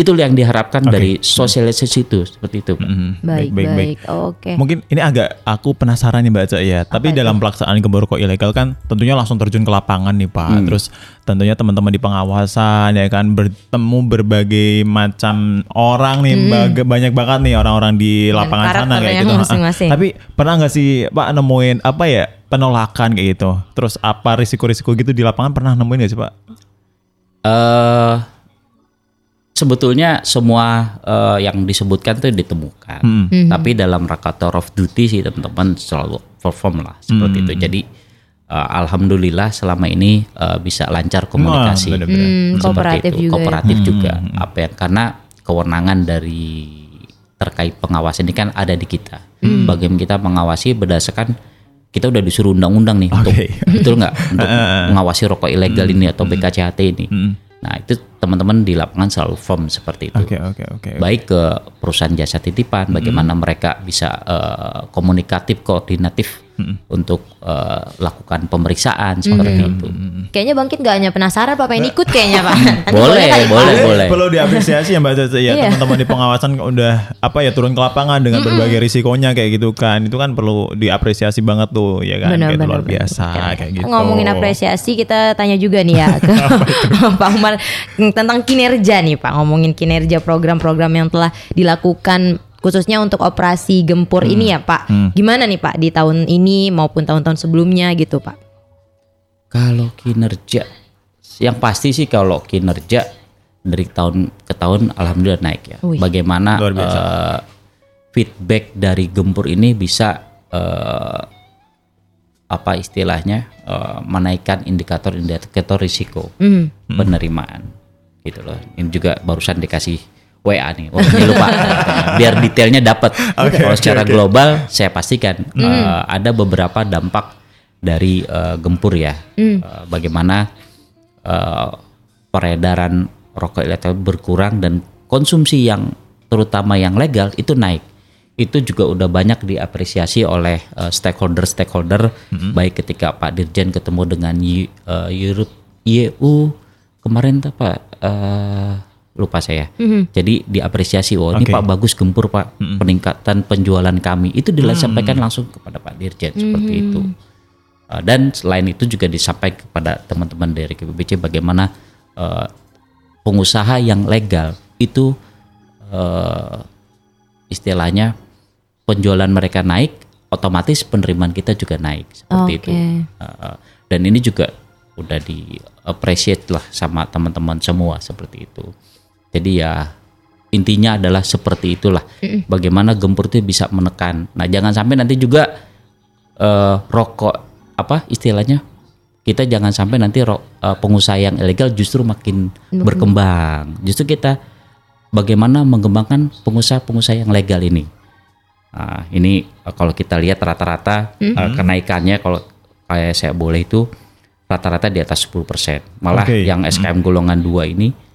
itu 0.02 0.12
yang 0.14 0.32
diharapkan 0.32 0.82
dari 0.84 1.18
sosialisasi 1.18 2.00
itu 2.02 2.24
seperti 2.24 2.60
itu 2.60 2.74
Pak. 2.74 2.84
Mm, 2.84 3.12
Baik, 3.22 3.50
baik. 3.54 3.98
Oke. 4.06 4.52
Mungkin 4.54 4.82
ini 4.86 4.98
agak 4.98 5.42
aku 5.42 5.72
penasaran 5.72 6.20
nih 6.20 6.30
Mbak 6.30 6.46
Ca 6.48 6.58
ya. 6.60 6.82
Tapi 6.84 7.12
dalam 7.12 7.38
pelaksanaan 7.38 7.78
gembor 7.78 8.04
rokok 8.04 8.18
ilegal 8.18 8.50
kan 8.50 8.74
tentunya 8.86 9.14
langsung 9.14 9.36
terjun 9.36 9.62
ke 9.62 9.70
lapangan 9.70 10.12
nih 10.12 10.28
Pak. 10.28 10.50
Hmm. 10.52 10.66
Terus 10.66 10.90
tentunya 11.22 11.54
teman-teman 11.54 11.90
di 11.90 11.98
pengawasan 11.98 12.94
ya 12.94 13.06
kan 13.08 13.32
bertemu 13.32 13.98
berbagai 14.04 14.72
macam 14.84 15.36
orang 15.70 16.20
nih 16.22 16.36
baga- 16.48 16.84
banyak 16.84 17.12
banget 17.12 17.40
nih 17.44 17.54
orang-orang 17.56 17.94
di 17.96 18.12
Hmm. 18.24 18.38
Lapangan 18.38 18.66
sana 18.66 18.74
karakternya 18.74 19.00
kayak 19.00 19.16
gitu. 19.22 19.34
Tapi 19.88 20.08
pernah 20.32 20.54
nggak 20.58 20.72
sih 20.72 20.90
Pak 21.08 21.28
nemuin 21.32 21.78
apa 21.82 22.04
ya 22.06 22.24
penolakan 22.48 23.14
kayak 23.14 23.28
gitu? 23.34 23.52
Terus 23.72 23.96
apa 23.98 24.36
risiko-risiko 24.36 24.92
gitu 24.94 25.12
di 25.12 25.22
lapangan 25.22 25.52
pernah 25.52 25.72
nemuin 25.74 25.98
nggak 26.00 26.12
sih 26.12 26.20
Pak? 26.20 26.34
eh 27.42 28.14
sebetulnya 29.52 30.22
semua 30.22 30.98
eh, 31.02 31.46
yang 31.46 31.64
disebutkan 31.64 32.18
itu 32.18 32.32
ditemukan. 32.34 33.02
Hmm. 33.02 33.48
Tapi 33.48 33.74
dalam 33.74 34.04
rangka 34.04 34.34
tour 34.34 34.56
of 34.56 34.72
duty 34.72 35.06
sih 35.08 35.22
teman-teman 35.22 35.76
selalu 35.76 36.18
perform 36.38 36.82
lah 36.82 36.98
seperti 37.00 37.38
Hmm. 37.38 37.46
itu. 37.46 37.54
Jadi 37.58 37.82
eh, 38.48 38.68
alhamdulillah 38.76 39.50
selama 39.50 39.86
ini 39.86 40.26
eh, 40.26 40.58
bisa 40.58 40.88
lancar 40.88 41.28
komunikasi. 41.28 41.94
Benar-benar. 41.94 42.26
Hmm, 42.26 42.50
Seperti 42.54 42.60
kooperatif 42.60 43.12
itu. 43.12 43.18
juga 43.18 43.22
ya. 43.22 43.32
Kooperatif 43.32 43.78
juga. 43.82 44.12
Apa 44.38 44.56
ya? 44.58 44.70
Karena 44.72 45.04
kewenangan 45.42 45.98
dari 46.02 46.46
terkait 47.36 47.74
pengawasan 47.76 48.30
ini 48.30 48.34
kan 48.34 48.48
ada 48.54 48.74
di 48.74 48.86
kita. 48.86 49.18
Hmm. 49.42 49.66
Bagaimana 49.66 49.98
kita 49.98 50.16
mengawasi 50.18 50.78
berdasarkan 50.78 51.34
kita 51.90 52.08
udah 52.08 52.22
disuruh 52.22 52.54
undang-undang 52.54 53.02
nih 53.02 53.10
untuk 53.10 53.34
Oke. 53.34 53.52
betul 53.68 54.00
nggak 54.00 54.14
untuk 54.32 54.48
mengawasi 54.88 55.22
rokok 55.28 55.50
ilegal 55.50 55.84
ini 55.86 56.08
atau 56.08 56.24
BKCHT 56.24 56.80
ini. 56.88 57.06
Nah 57.62 57.78
itu 57.78 57.94
teman-teman 58.18 58.66
di 58.66 58.74
lapangan 58.74 59.10
selalu 59.10 59.38
firm 59.38 59.64
seperti 59.70 60.10
itu. 60.10 60.18
Oke 60.18 60.38
oke 60.38 60.64
oke. 60.78 60.92
Baik 60.98 61.22
ke 61.30 61.42
perusahaan 61.78 62.14
jasa 62.14 62.42
titipan, 62.42 62.90
bagaimana 62.90 63.38
mereka 63.38 63.78
bisa 63.86 64.10
eh, 64.26 64.82
komunikatif, 64.90 65.62
koordinatif 65.62 66.51
untuk 66.88 67.24
eh, 67.40 67.84
lakukan 67.98 68.46
pemeriksaan 68.46 69.20
seperti 69.20 69.62
itu. 69.62 69.88
Kayaknya 70.30 70.54
Bangkit 70.54 70.80
gak 70.80 70.96
hanya 70.96 71.10
penasaran 71.10 71.54
Pak 71.54 71.68
pengen 71.68 71.92
ikut 71.92 72.08
kayaknya 72.08 72.42
Pak. 72.42 72.56
Nanti 72.88 72.96
Boleh, 72.96 73.26
kali, 73.26 73.44
Pak. 73.44 73.52
boleh, 73.52 73.76
boleh. 73.84 74.08
Perlu 74.08 74.26
diapresiasi 74.30 74.90
ya 74.92 75.00
Mbak 75.00 75.14
Caca 75.14 75.38
ya 75.38 75.52
Iya. 75.52 75.64
teman-teman 75.68 75.98
di 75.98 76.08
pengawasan 76.08 76.52
udah 76.56 76.94
apa 77.20 77.38
ya 77.42 77.52
turun 77.52 77.72
ke 77.72 77.82
lapangan 77.82 78.20
dengan 78.20 78.40
berbagai 78.42 78.80
risikonya 78.80 79.34
kayak 79.34 79.60
gitu 79.60 79.74
kan. 79.74 80.04
Itu 80.04 80.16
kan 80.16 80.32
perlu 80.32 80.72
diapresiasi 80.74 81.42
banget 81.42 81.70
tuh 81.72 82.02
ya 82.02 82.18
kan. 82.18 82.32
Benar, 82.34 82.48
kayak 82.50 82.60
benar, 82.60 82.68
luar 82.70 82.82
benar. 82.82 82.92
biasa 82.96 83.26
Oke. 83.28 83.56
kayak 83.60 83.72
gitu. 83.76 83.86
Ngomongin 83.86 84.28
apresiasi 84.28 84.92
kita 84.96 85.20
tanya 85.36 85.56
juga 85.56 85.84
nih 85.84 85.96
ya 85.98 86.10
ke 86.24 86.34
Pak 87.20 87.30
Umar 87.36 87.54
tentang 88.16 88.40
kinerja 88.42 89.02
nih 89.02 89.18
Pak. 89.18 89.32
Ngomongin 89.36 89.72
kinerja 89.74 90.22
program-program 90.22 90.92
yang 90.92 91.08
telah 91.08 91.30
dilakukan 91.52 92.40
khususnya 92.62 92.98
untuk 92.98 93.20
operasi 93.20 93.82
gempur 93.82 94.22
Hmm. 94.22 94.32
ini 94.32 94.46
ya 94.48 94.62
Pak. 94.62 94.88
Gimana 95.12 95.44
nih 95.44 95.58
Pak 95.58 95.76
di 95.76 95.90
tahun 95.90 96.26
ini 96.26 96.70
maupun 96.70 97.04
tahun-tahun 97.04 97.38
sebelumnya 97.38 97.90
gitu 97.94 98.18
Pak? 98.18 98.38
Kalau 99.48 99.92
kinerja, 99.94 100.64
yang 101.38 101.58
pasti 101.58 101.92
sih 101.92 102.06
kalau 102.06 102.40
kinerja 102.40 103.04
dari 103.60 103.84
tahun 103.84 104.32
ke 104.42 104.54
tahun 104.56 104.96
alhamdulillah 104.96 105.44
naik 105.44 105.64
ya. 105.68 105.78
Wih. 105.82 105.98
Bagaimana 105.98 106.56
Luar 106.56 106.72
biasa. 106.72 106.98
eh, 106.98 107.40
feedback 108.12 108.72
dari 108.72 109.06
gempur 109.08 109.46
ini 109.46 109.74
bisa 109.74 110.22
eh, 110.48 111.22
apa 112.48 112.72
istilahnya 112.74 113.48
eh, 113.62 114.00
menaikkan 114.04 114.64
indikator-indikator 114.64 115.78
risiko 115.78 116.32
Hmm. 116.38 116.70
penerimaan 116.88 117.72
gitu 118.22 118.40
loh. 118.42 118.60
Ini 118.76 118.88
juga 118.88 119.18
barusan 119.18 119.58
dikasih 119.58 119.98
WA 120.42 120.74
nih. 120.74 120.90
Oh, 120.90 120.98
ini 120.98 121.26
lupa. 121.30 121.48
Biar 122.18 122.42
detailnya 122.42 122.82
dapat. 122.82 123.14
Kalau 123.38 123.78
secara 123.78 124.02
global 124.02 124.66
saya 124.68 124.90
pastikan 124.90 125.38
eh, 125.54 126.02
ada 126.10 126.34
beberapa 126.34 126.82
dampak 126.82 127.38
dari 127.78 128.26
eh, 128.26 128.56
gempur 128.58 128.98
ya. 128.98 129.14
Eh, 129.38 129.62
bagaimana 129.86 130.50
eh, 131.22 131.70
peredaran 132.34 133.06
rokok 133.38 133.64
ilegal 133.64 133.94
berkurang 133.94 134.58
dan 134.60 134.82
konsumsi 135.06 135.70
yang 135.70 135.94
terutama 136.26 136.74
yang 136.74 136.98
legal 136.98 137.30
itu 137.38 137.54
naik. 137.54 137.86
Itu 138.34 138.66
juga 138.66 138.90
udah 138.90 139.06
banyak 139.06 139.46
diapresiasi 139.46 140.26
oleh 140.26 140.58
eh, 140.58 140.90
stakeholder-stakeholder 140.90 142.34
baik 142.58 142.82
ketika 142.82 143.14
Pak 143.14 143.38
Dirjen 143.38 143.70
ketemu 143.70 144.18
dengan 144.18 144.36
Europe 145.14 145.54
EU 145.86 146.50
kemarin 147.02 147.42
Pak 147.42 147.78
eh, 148.02 148.74
lupa 149.12 149.44
saya. 149.44 149.68
Jadi 150.16 150.48
diapresiasi 150.48 151.20
oh 151.20 151.36
ini 151.36 151.44
Oke. 151.44 151.52
Pak 151.52 151.64
bagus 151.68 151.92
gempur 151.92 152.32
Pak 152.32 152.56
peningkatan 152.58 153.44
penjualan 153.44 153.96
kami 154.00 154.32
itu 154.32 154.56
disampaikan 154.56 155.20
langsung 155.20 155.52
kepada 155.52 155.84
Pak 155.84 156.00
Dirjen 156.00 156.32
seperti 156.32 156.74
itu. 156.80 157.00
Uh, 157.92 158.00
dan 158.00 158.32
selain 158.32 158.64
itu 158.72 158.88
juga 158.88 159.12
disampaikan 159.12 159.68
kepada 159.68 160.00
teman-teman 160.08 160.56
dari 160.56 160.72
KPBC 160.72 161.20
bagaimana 161.20 161.68
uh, 162.16 162.48
pengusaha 163.28 163.84
yang 163.84 164.08
legal 164.08 164.56
itu 164.80 165.12
uh, 165.92 166.64
istilahnya 167.52 168.16
penjualan 168.88 169.28
mereka 169.28 169.60
naik, 169.60 169.92
otomatis 170.32 170.88
penerimaan 170.88 171.36
kita 171.36 171.52
juga 171.52 171.76
naik 171.76 172.08
seperti 172.16 172.52
Oke. 172.56 172.60
itu. 172.64 172.72
Uh, 173.20 173.60
dan 173.92 174.08
ini 174.08 174.24
juga 174.24 174.56
udah 174.96 175.20
di 175.20 175.60
appreciate 175.84 176.48
lah 176.48 176.64
sama 176.72 177.04
teman-teman 177.12 177.60
semua 177.60 178.00
seperti 178.00 178.48
itu. 178.48 178.72
Jadi 179.32 179.64
ya 179.64 179.88
intinya 180.52 181.00
adalah 181.00 181.24
seperti 181.24 181.80
itulah. 181.80 182.04
Bagaimana 182.48 182.92
gempur 182.94 183.32
itu 183.32 183.40
bisa 183.40 183.72
menekan. 183.72 184.28
Nah 184.36 184.46
jangan 184.46 184.76
sampai 184.76 185.00
nanti 185.00 185.16
juga 185.16 185.48
eh, 186.36 186.76
rokok 186.92 187.36
apa 187.80 188.06
istilahnya 188.12 188.62
kita 189.22 189.48
jangan 189.48 189.72
sampai 189.72 189.98
nanti 190.02 190.22
ro- 190.26 190.44
eh, 190.60 190.76
pengusaha 190.76 191.18
yang 191.18 191.36
ilegal 191.40 191.72
justru 191.72 192.04
makin 192.04 192.52
berkembang. 192.84 193.80
Justru 193.88 194.12
kita 194.12 194.38
bagaimana 195.14 195.64
mengembangkan 195.64 196.32
pengusaha-pengusaha 196.44 197.24
yang 197.24 197.32
legal 197.32 197.62
ini. 197.64 197.88
Nah, 198.72 199.08
ini 199.16 199.48
eh, 199.48 199.74
kalau 199.76 199.96
kita 199.96 200.20
lihat 200.20 200.44
rata-rata 200.44 201.16
eh, 201.22 201.50
kenaikannya 201.56 202.20
kalau 202.20 202.44
kayak 202.92 203.16
saya 203.16 203.32
boleh 203.32 203.64
itu 203.64 203.88
rata-rata 204.52 204.92
di 204.92 205.00
atas 205.00 205.24
10%. 205.32 206.04
Malah 206.04 206.28
Oke. 206.28 206.44
yang 206.44 206.68
SKM 206.68 207.00
golongan 207.00 207.40
2 207.40 207.72
ini 207.72 208.11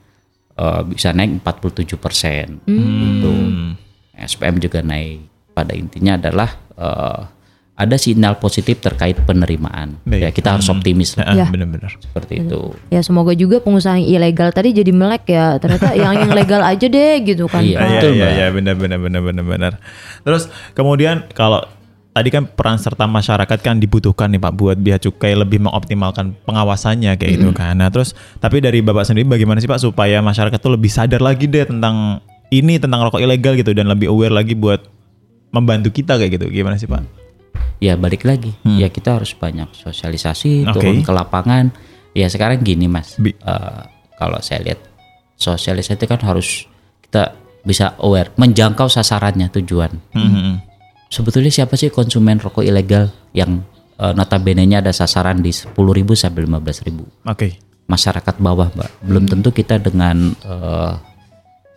eh, 0.57 0.83
bisa 0.85 1.12
naik 1.12 1.40
47%. 1.40 2.64
Gitu. 2.64 3.33
SPM 4.16 4.57
juga 4.59 4.81
naik. 4.81 5.21
Pada 5.53 5.73
intinya 5.73 6.16
adalah 6.16 6.49
eh, 6.73 7.21
ada 7.77 7.92
sinyal 7.95 8.40
positif 8.40 8.81
terkait 8.81 9.21
penerimaan. 9.21 10.01
Baik. 10.03 10.21
Ya, 10.21 10.29
kita 10.31 10.49
harus 10.51 10.64
optimis 10.66 11.12
lah 11.14 11.29
Ah, 11.29 11.37
Ya. 11.37 11.47
Bener-bener. 11.47 11.92
seperti 12.01 12.40
itu. 12.40 12.73
Ya 12.88 13.05
semoga 13.05 13.37
juga 13.37 13.61
pengusaha 13.61 14.01
yang 14.01 14.09
ilegal 14.16 14.49
tadi 14.49 14.73
jadi 14.73 14.88
melek 14.90 15.29
ya. 15.29 15.61
Ternyata 15.61 15.92
yang 15.92 16.16
yang 16.16 16.33
legal 16.33 16.64
aja 16.64 16.88
deh 16.88 17.21
gitu 17.21 17.45
kan. 17.45 17.61
Iya. 17.61 17.77
Iya 17.77 17.88
Betul, 18.01 18.12
iya 18.12 18.25
Mbak. 18.25 18.33
iya 18.33 18.47
benar 18.49 18.75
benar 18.75 18.99
benar 18.99 19.21
benar 19.23 19.45
benar. 19.45 19.73
Terus 20.25 20.49
kemudian 20.73 21.29
kalau 21.37 21.61
tadi 22.16 22.33
kan 22.33 22.48
peran 22.48 22.81
serta 22.81 23.05
masyarakat 23.05 23.59
kan 23.61 23.76
dibutuhkan 23.76 24.33
nih 24.33 24.40
Pak 24.40 24.52
buat 24.55 24.81
biaya 24.81 24.96
cukai 24.96 25.37
lebih 25.37 25.61
mengoptimalkan 25.61 26.33
pengawasannya 26.42 27.12
kayak 27.14 27.33
gitu 27.37 27.52
kan. 27.52 27.76
Nah, 27.76 27.92
terus 27.92 28.16
tapi 28.40 28.59
dari 28.59 28.81
Bapak 28.81 29.05
sendiri 29.05 29.29
bagaimana 29.29 29.61
sih 29.61 29.68
Pak 29.68 29.85
supaya 29.85 30.18
masyarakat 30.18 30.57
tuh 30.57 30.72
lebih 30.72 30.88
sadar 30.88 31.20
lagi 31.20 31.44
deh 31.44 31.68
tentang 31.68 32.24
ini 32.48 32.81
tentang 32.81 33.05
rokok 33.05 33.20
ilegal 33.20 33.52
gitu 33.52 33.76
dan 33.76 33.85
lebih 33.87 34.09
aware 34.09 34.33
lagi 34.33 34.57
buat 34.57 34.81
membantu 35.52 35.92
kita 35.92 36.16
kayak 36.16 36.40
gitu. 36.40 36.48
Gimana 36.48 36.81
sih 36.81 36.88
Pak? 36.88 37.05
Ya 37.76 37.92
balik 37.92 38.24
lagi, 38.24 38.57
ya 38.64 38.88
kita 38.88 39.20
harus 39.20 39.37
banyak 39.37 39.68
sosialisasi, 39.76 40.64
Hmm. 40.64 40.72
Oke. 40.72 40.81
turun 40.81 41.05
ke 41.05 41.12
lapangan. 41.12 41.68
Ya 42.16 42.24
sekarang 42.26 42.64
gini 42.64 42.88
mas, 42.88 43.20
Bi- 43.20 43.37
Eh, 43.37 43.83
kalau 44.16 44.40
saya 44.40 44.64
lihat 44.64 44.81
sosialisasi 45.37 46.00
itu 46.00 46.09
kan 46.09 46.20
harus 46.24 46.64
kita 47.05 47.37
bisa 47.61 47.92
aware, 48.00 48.33
menjangkau 48.35 48.88
sasarannya 48.88 49.52
tujuan. 49.52 49.92
Hmm. 50.16 50.64
Sebetulnya 51.07 51.53
siapa 51.55 51.79
sih 51.79 51.90
konsumen 51.90 52.42
rokok 52.42 52.66
ilegal 52.66 53.11
yang 53.31 53.62
eh, 53.99 54.12
notabene-nya 54.12 54.83
ada 54.83 54.90
sasaran 54.90 55.38
di 55.38 55.55
10.000 55.55 55.73
sampai 56.12 56.40
15.000 56.45 57.31
Oke. 57.31 57.49
masyarakat 57.87 58.35
bawah, 58.42 58.69
Mbak. 58.75 58.90
Belum 59.07 59.25
tentu 59.31 59.55
kita 59.55 59.79
dengan 59.79 60.35
eh, 60.35 60.92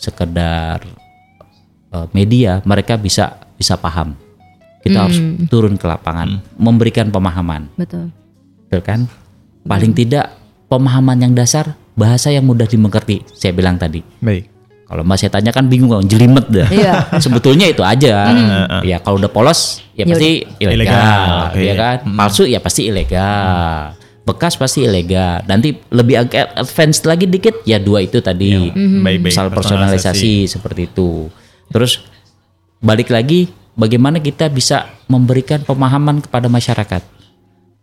sekedar 0.01 0.81
eh, 1.93 2.07
media 2.15 2.63
mereka 2.65 2.97
bisa 2.97 3.37
bisa 3.53 3.77
paham. 3.77 4.17
Kita 4.79 5.05
harus 5.05 5.19
turun 5.51 5.75
ke 5.75 5.83
lapangan, 5.83 6.39
memberikan 6.55 7.11
pemahaman, 7.11 7.67
Betul. 7.75 8.15
betul 8.63 8.79
kan? 8.79 8.99
Paling 9.67 9.91
tidak 9.91 10.39
pemahaman 10.71 11.19
yang 11.19 11.35
dasar, 11.35 11.75
bahasa 11.99 12.31
yang 12.31 12.47
mudah 12.47 12.63
dimengerti. 12.63 13.27
Saya 13.35 13.51
bilang 13.51 13.75
tadi. 13.75 13.99
Baik. 14.23 14.58
Kalau 14.89 15.05
Mbak 15.05 15.17
saya 15.21 15.29
tanya 15.29 15.53
kan 15.53 15.69
bingung, 15.69 15.93
kan, 15.93 16.01
jelimet 16.01 16.49
dah. 16.49 16.65
Iya. 16.65 16.93
Sebetulnya 17.23 17.69
itu 17.69 17.85
aja. 17.85 18.33
Ya 18.81 18.97
kalau 18.97 19.21
udah 19.21 19.29
polos 19.29 19.85
ya 19.93 20.01
Ya 20.01 20.17
pasti 20.17 20.49
ilegal, 20.57 20.73
Ilegal, 20.73 21.29
oke. 21.53 21.61
ya 21.61 21.73
kan? 21.77 21.97
Palsu 22.17 22.43
ya 22.49 22.57
pasti 22.57 22.81
ilegal. 22.89 23.93
Bekas 24.25 24.57
pasti 24.57 24.89
ilegal. 24.89 25.45
Nanti 25.45 25.77
lebih 25.93 26.25
agak 26.25 26.57
advance 26.57 27.05
lagi 27.05 27.29
dikit 27.29 27.61
ya 27.69 27.77
dua 27.77 28.01
itu 28.01 28.17
tadi. 28.17 28.73
Baik-baik. 28.73 29.29
Soal 29.29 29.53
personalisasi 29.53 30.49
seperti 30.49 30.89
itu. 30.89 31.29
Terus 31.69 32.01
balik 32.81 33.13
lagi 33.13 33.53
bagaimana 33.77 34.17
kita 34.17 34.49
bisa 34.49 34.89
memberikan 35.05 35.61
pemahaman 35.61 36.25
kepada 36.25 36.49
masyarakat 36.49 37.05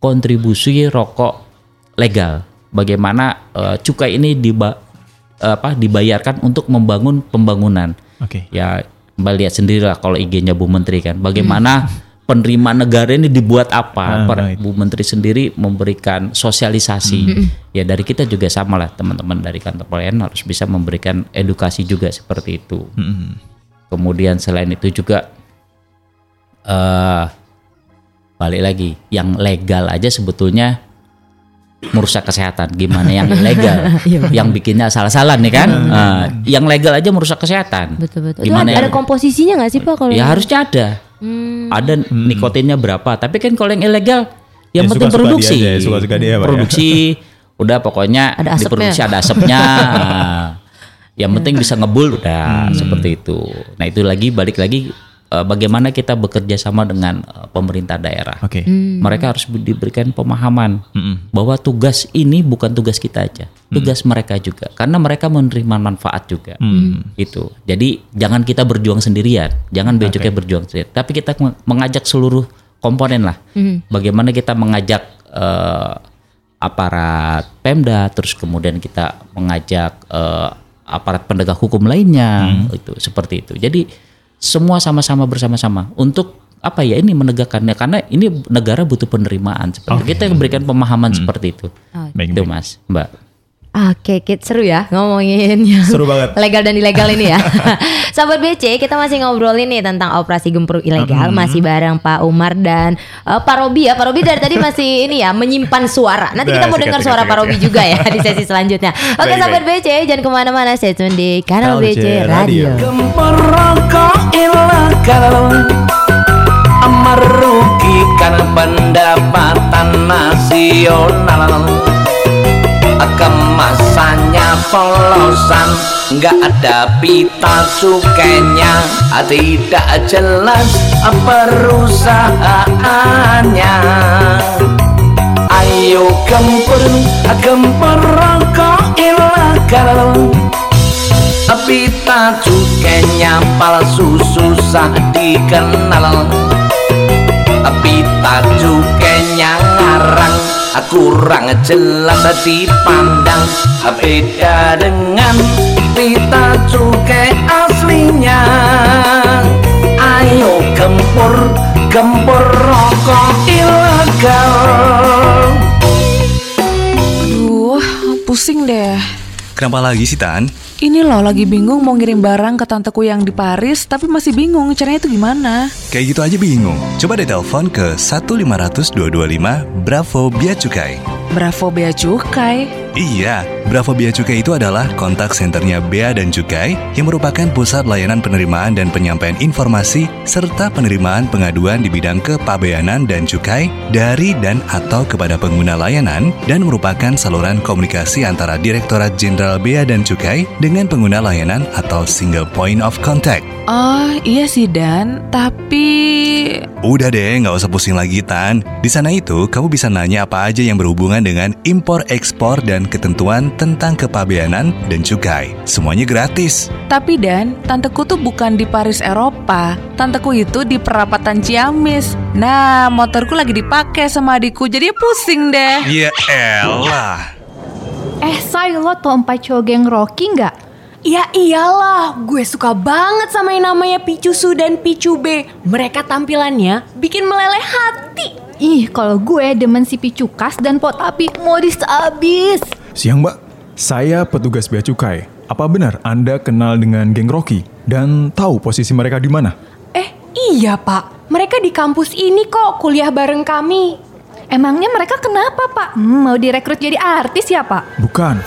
kontribusi 0.03 0.91
rokok 0.91 1.47
legal. 1.95 2.43
Bagaimana 2.75 3.51
eh, 3.55 3.77
cukai 3.79 4.19
ini 4.19 4.35
diba- 4.35 4.86
apa 5.41 5.77
dibayarkan 5.77 6.41
untuk 6.41 6.69
membangun 6.73 7.21
pembangunan. 7.21 7.93
Oke. 8.23 8.49
Ya 8.49 8.85
Mbak 9.17 9.35
lihat 9.37 9.53
sendirilah 9.57 9.97
kalau 10.01 10.17
IG-nya 10.17 10.53
Bu 10.53 10.69
Menteri 10.69 11.01
kan. 11.01 11.17
Bagaimana 11.21 11.89
penerimaan 12.29 12.85
negara 12.85 13.17
ini 13.17 13.33
dibuat 13.33 13.73
apa? 13.73 14.05
Ah, 14.05 14.27
Per- 14.29 14.41
right. 14.41 14.59
Bu 14.61 14.77
Menteri 14.77 15.05
sendiri 15.05 15.53
memberikan 15.57 16.33
sosialisasi. 16.37 17.21
Ya 17.73 17.85
dari 17.85 18.05
kita 18.05 18.29
juga 18.29 18.49
sama 18.53 18.77
lah 18.77 18.93
teman-teman 18.93 19.41
dari 19.41 19.61
kantor 19.61 19.89
pelayanan 19.89 20.29
harus 20.29 20.45
bisa 20.45 20.69
memberikan 20.69 21.25
edukasi 21.33 21.85
juga 21.85 22.13
seperti 22.13 22.61
itu. 22.61 22.89
Kemudian 23.89 24.37
selain 24.37 24.69
itu 24.73 24.91
juga 24.93 25.33
eh 26.67 27.25
balik 28.37 28.63
lagi 28.63 28.91
yang 29.09 29.33
legal 29.41 29.89
aja 29.89 30.13
sebetulnya 30.13 30.86
merusak 31.93 32.25
kesehatan. 32.25 32.73
Gimana 32.73 33.11
yang 33.13 33.29
ilegal? 33.29 34.01
yang 34.37 34.49
bikinnya 34.51 34.89
salah-salah 34.89 35.37
nih 35.37 35.53
kan? 35.53 35.69
Nah, 35.69 36.21
yang 36.43 36.65
legal 36.65 36.97
aja 36.97 37.09
merusak 37.13 37.39
kesehatan. 37.39 38.01
Betul 38.01 38.33
betul. 38.33 38.43
Gimana 38.43 38.73
ada, 38.73 38.81
ada 38.81 38.87
yang 38.89 38.97
komposisinya 38.97 39.55
nggak 39.61 39.71
sih 39.71 39.81
Pak 39.85 39.95
kalau 39.97 40.13
ya 40.13 40.25
harusnya 40.27 40.65
ada. 40.65 40.87
Hmm. 41.17 41.73
Ada 41.73 42.05
nikotinnya 42.09 42.77
berapa? 42.77 43.17
Tapi 43.17 43.37
kan 43.41 43.53
kalau 43.57 43.73
yang 43.73 43.89
ilegal 43.89 44.29
yang 44.77 44.85
Ya, 44.85 44.91
penting 44.93 45.09
suka-suka 45.09 45.25
produksi. 45.33 45.55
dia 45.57 45.71
aja, 45.73 45.81
suka-suka 45.81 46.17
dia, 46.21 46.33
Pak, 46.37 46.41
ya. 46.41 46.45
produksi 46.45 46.89
udah 47.57 47.79
pokoknya 47.81 48.25
Ada 48.37 48.51
asapnya. 48.53 48.61
diproduksi 48.61 49.01
ada 49.01 49.17
asapnya. 49.25 49.61
Nah, 49.65 50.45
yang 51.25 51.31
penting 51.33 51.55
bisa 51.57 51.73
ngebul 51.73 52.21
udah 52.21 52.69
seperti 52.77 53.17
itu. 53.17 53.41
Nah, 53.81 53.85
itu 53.89 54.05
lagi 54.05 54.29
balik 54.29 54.61
lagi 54.61 54.93
eh, 55.37 55.45
bagaimana 55.45 55.93
kita 55.93 56.17
bekerja 56.17 56.57
sama 56.57 56.89
dengan 56.89 57.21
eh, 57.21 57.47
pemerintah 57.53 58.01
daerah. 58.01 58.41
Oke. 58.41 58.65
Mereka 59.05 59.37
harus 59.37 59.45
diberikan 59.53 60.17
pemahaman 60.17 60.81
bahwa 61.29 61.61
tugas 61.61 62.09
ini 62.17 62.41
bukan 62.41 62.73
tugas 62.73 62.97
kita 62.97 63.29
aja, 63.29 63.45
tugas 63.69 64.01
mereka 64.09 64.41
juga, 64.41 64.73
karena 64.73 64.97
mereka 64.97 65.29
menerima 65.29 65.77
manfaat 65.77 66.25
juga. 66.25 66.57
Itu. 67.21 67.53
Jadi 67.69 68.01
jangan 68.17 68.43
kita 68.49 68.65
berjuang 68.65 69.05
sendirian, 69.05 69.53
jangan 69.69 70.01
bea 70.01 70.09
cukai 70.09 70.33
berjuang 70.33 70.65
sendirian, 70.65 70.89
tapi 70.97 71.13
kita 71.13 71.37
meng- 71.37 71.61
mengajak 71.69 72.09
seluruh 72.09 72.49
komponen 72.81 73.29
lah. 73.29 73.37
Bagaimana 73.93 74.33
kita 74.33 74.57
mengajak 74.57 75.03
eh, 75.37 75.95
aparat 76.57 77.45
Pemda, 77.61 78.09
terus 78.09 78.33
kemudian 78.33 78.81
kita 78.81 79.21
mengajak 79.37 79.93
eh, 80.09 80.51
aparat 80.87 81.27
penegak 81.27 81.59
hukum 81.59 81.83
lainnya, 81.85 82.47
itu 82.71 82.95
seperti 83.03 83.43
itu. 83.43 83.53
Jadi 83.59 84.06
semua 84.37 84.79
sama-sama 84.79 85.25
bersama-sama 85.25 85.91
untuk 85.97 86.47
apa 86.61 86.83
ya 86.83 86.99
ini 86.99 87.15
menegakkannya 87.15 87.75
karena 87.79 87.99
ini 88.11 88.43
negara 88.51 88.83
butuh 88.83 89.07
penerimaan 89.07 89.71
seperti 89.71 90.03
kita 90.03 90.33
berikan 90.35 90.63
pemahaman 90.67 91.15
seperti 91.15 91.55
itu. 91.55 91.67
Baik, 92.17 92.35
Itu 92.35 92.43
baik. 92.43 92.51
Mas, 92.51 92.69
Mbak. 92.91 93.26
Oke, 93.77 94.25
Kit, 94.25 94.41
seru 94.41 94.65
ya 94.65 94.89
ngomongin 94.89 95.61
yang 95.61 95.85
Seru 95.85 96.09
banget. 96.09 96.33
legal 96.41 96.65
dan 96.65 96.81
ilegal 96.81 97.13
ini 97.13 97.29
ya. 97.29 97.37
Sahabat 98.17 98.41
BC, 98.41 98.81
kita 98.81 98.97
masih 98.97 99.21
ngobrolin 99.21 99.69
nih 99.69 99.85
tentang 99.85 100.17
operasi 100.17 100.49
gempur 100.49 100.81
ilegal, 100.81 101.29
masih 101.29 101.61
bareng 101.61 102.01
Pak 102.01 102.25
Umar 102.25 102.57
dan 102.57 102.97
eh, 103.29 103.37
Pak 103.37 103.57
Robi 103.61 103.85
ya. 103.85 103.93
Pak 103.93 104.09
Robi 104.09 104.25
dari 104.25 104.41
tadi 104.41 104.57
masih 104.57 104.89
ini 105.13 105.21
ya 105.21 105.37
menyimpan 105.37 105.85
suara. 105.93 106.33
Nanti 106.33 106.57
kita 106.57 106.65
Nah, 106.67 106.73
mau 106.73 106.81
sikat, 106.81 106.89
dengar 106.89 107.01
suara 107.05 107.21
sikat, 107.21 107.29
Pak 107.29 107.37
Robi 107.45 107.57
juga 107.61 107.83
ya 107.85 108.01
di 108.01 108.19
sesi 108.25 108.45
selanjutnya. 108.51 108.97
Oke, 109.21 109.29
Baik, 109.29 109.41
sahabat 109.45 109.63
BC, 109.69 109.89
jangan 110.09 110.23
ke 110.25 110.31
mana-mana. 110.33 110.73
Stay 110.81 110.97
tune 110.97 111.13
di 111.13 111.45
kanal 111.45 111.77
BC, 111.77 112.01
BC 112.01 112.07
Radio. 112.25 112.73
Radio. 112.73 112.81
Gempur 112.81 113.37
rokok 113.37 114.17
ilegal 114.33 115.37
Merugikan 117.07 118.35
pendapatan 118.57 119.89
nasional 120.11 121.96
Kemasannya 122.97 124.49
polosan. 124.69 125.69
Nggak 126.07 126.39
ada 126.39 126.87
pita 127.01 127.67
cukainya 127.81 128.77
Tidak 129.25 130.05
jelas 130.05 130.69
perusahaannya. 131.25 133.77
Ayo 135.49 136.13
gempur, 136.29 136.85
gempur 137.41 138.01
rokok 138.21 139.01
ilegal. 139.01 140.13
Pita 141.67 142.39
cukainya 142.47 143.43
palsu 143.59 144.23
susah 144.23 144.87
dikenal. 145.11 146.31
Pita 147.83 148.39
cukainya 148.59 149.59
ngarang 149.59 150.66
kurang 150.87 151.49
jelas 151.65 152.21
dipandang 152.45 153.45
Beda 153.97 154.77
dengan 154.79 155.35
pita 155.97 156.55
cukai 156.69 157.33
aslinya 157.49 158.43
Ayo 159.97 160.63
gempur, 160.77 161.35
gempur 161.89 162.45
rokok 162.45 163.33
ilegal 163.51 164.53
Aduh, 167.25 167.83
pusing 168.29 168.69
deh. 168.69 169.01
Kenapa 169.57 169.81
lagi 169.81 170.05
sih 170.05 170.21
Tan? 170.21 170.66
Ini 170.77 171.01
loh 171.01 171.25
lagi 171.25 171.49
bingung 171.49 171.81
mau 171.81 171.97
ngirim 171.97 172.21
barang 172.21 172.61
ke 172.61 172.69
tanteku 172.69 173.01
yang 173.01 173.25
di 173.25 173.33
Paris, 173.33 173.89
tapi 173.89 174.05
masih 174.13 174.37
bingung 174.37 174.69
caranya 174.77 175.01
itu 175.01 175.09
gimana. 175.09 175.73
Kayak 175.89 176.05
gitu 176.13 176.21
aja 176.21 176.37
bingung. 176.37 176.77
Coba 177.01 177.17
deh 177.17 177.25
telepon 177.25 177.73
ke 177.73 177.97
1500225 177.97 178.93
Bravo 179.89 180.29
Bea 180.29 180.53
Cukai. 180.53 181.01
Bravo 181.33 181.73
Bea 181.73 181.97
Cukai. 181.97 182.69
Iya, 182.97 183.45
Bravo 183.69 183.93
Bea 183.93 184.09
Cukai 184.09 184.41
itu 184.41 184.57
adalah 184.57 184.89
kontak 184.97 185.37
senternya 185.37 185.85
Bea 185.85 186.17
dan 186.17 186.33
Cukai 186.33 186.73
yang 186.97 187.09
merupakan 187.09 187.45
pusat 187.53 187.85
layanan 187.85 188.25
penerimaan 188.25 188.73
dan 188.73 188.89
penyampaian 188.89 189.37
informasi 189.37 190.09
serta 190.25 190.73
penerimaan 190.73 191.29
pengaduan 191.29 191.85
di 191.85 191.93
bidang 191.93 192.25
kepabeanan 192.25 193.05
dan 193.05 193.29
cukai 193.29 193.69
dari 193.93 194.33
dan 194.41 194.65
atau 194.73 195.05
kepada 195.05 195.37
pengguna 195.37 195.77
layanan 195.77 196.33
dan 196.49 196.65
merupakan 196.65 197.13
saluran 197.21 197.61
komunikasi 197.61 198.25
antara 198.25 198.57
Direktorat 198.57 199.21
Jenderal 199.21 199.61
Bea 199.61 199.85
dan 199.85 200.01
Cukai 200.01 200.49
dengan 200.67 200.91
pengguna 200.91 201.23
layanan 201.23 201.63
atau 201.79 202.03
single 202.03 202.43
point 202.51 202.83
of 202.83 202.99
contact. 202.99 203.47
Oh 203.71 204.19
iya 204.27 204.51
sih 204.51 204.67
Dan, 204.67 205.23
tapi 205.31 205.87
Udah 206.83 207.11
deh, 207.11 207.39
nggak 207.43 207.55
usah 207.55 207.71
pusing 207.71 207.95
lagi 207.95 208.19
Tan. 208.23 208.67
Di 208.83 208.91
sana 208.91 209.15
itu 209.15 209.47
kamu 209.47 209.71
bisa 209.71 209.87
nanya 209.87 210.27
apa 210.27 210.51
aja 210.51 210.63
yang 210.63 210.75
berhubungan 210.75 211.23
dengan 211.23 211.55
impor, 211.63 212.03
ekspor, 212.11 212.59
dan 212.63 212.87
ketentuan 212.87 213.55
tentang 213.55 213.95
kepabeanan 213.95 214.75
dan 214.91 215.01
cukai. 215.07 215.55
Semuanya 215.67 216.03
gratis. 216.03 216.71
tapi 216.87 217.19
Dan, 217.19 217.59
tanteku 217.67 218.07
tuh 218.07 218.19
bukan 218.19 218.55
di 218.59 218.67
Paris 218.67 219.03
Eropa. 219.03 219.75
Tanteku 219.99 220.35
itu 220.35 220.63
di 220.63 220.79
perapatan 220.79 221.43
Ciamis. 221.43 222.15
Nah, 222.35 222.87
motorku 222.91 223.35
lagi 223.35 223.55
dipakai 223.55 224.07
sama 224.07 224.39
adikku, 224.39 224.71
jadi 224.71 224.95
pusing 224.95 225.51
deh. 225.51 225.83
Ya 225.91 226.11
elah. 226.31 227.36
Eh, 228.27 228.43
say 228.43 228.75
lo 228.75 228.91
tau 228.99 229.15
empat 229.15 229.39
cowok 229.39 229.63
geng 229.63 229.87
Rocky 229.87 230.27
nggak? 230.35 230.55
Ya 231.07 231.31
iyalah, 231.31 232.19
gue 232.27 232.43
suka 232.43 232.75
banget 232.75 233.31
sama 233.31 233.55
yang 233.55 233.71
namanya 233.71 234.03
Picu 234.03 234.35
Su 234.35 234.51
dan 234.51 234.83
Picu 234.83 235.15
B. 235.15 235.47
Mereka 235.63 236.03
tampilannya 236.03 236.83
bikin 236.99 237.23
meleleh 237.23 237.63
hati. 237.63 238.35
Ih, 238.59 238.91
kalau 238.91 239.23
gue 239.23 239.55
demen 239.55 239.87
si 239.87 239.95
Picukas 239.95 240.59
dan 240.59 240.83
Potapi 240.83 241.31
modis 241.39 241.79
abis. 241.87 242.67
Siang 242.99 243.23
mbak, 243.23 243.39
saya 243.79 244.27
petugas 244.27 244.67
bea 244.67 244.83
cukai. 244.83 245.31
Apa 245.47 245.71
benar 245.71 246.03
Anda 246.03 246.43
kenal 246.43 246.83
dengan 246.83 247.15
geng 247.15 247.31
Rocky? 247.31 247.63
Dan 247.87 248.35
tahu 248.35 248.59
posisi 248.59 248.91
mereka 248.91 249.23
di 249.23 249.31
mana? 249.31 249.55
Eh, 249.95 250.11
iya 250.51 250.75
pak. 250.75 251.31
Mereka 251.31 251.63
di 251.63 251.71
kampus 251.71 252.11
ini 252.11 252.51
kok 252.51 252.83
kuliah 252.83 253.15
bareng 253.15 253.47
kami. 253.47 254.06
Emangnya 254.47 254.87
mereka 254.95 255.19
kenapa, 255.19 255.67
Pak? 255.75 255.89
Hmm, 255.99 256.23
mau 256.23 256.39
direkrut 256.39 256.79
jadi 256.79 256.95
artis 256.95 257.51
ya, 257.51 257.67
Pak? 257.67 257.99
Bukan. 257.99 258.39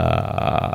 uh, 0.00 0.72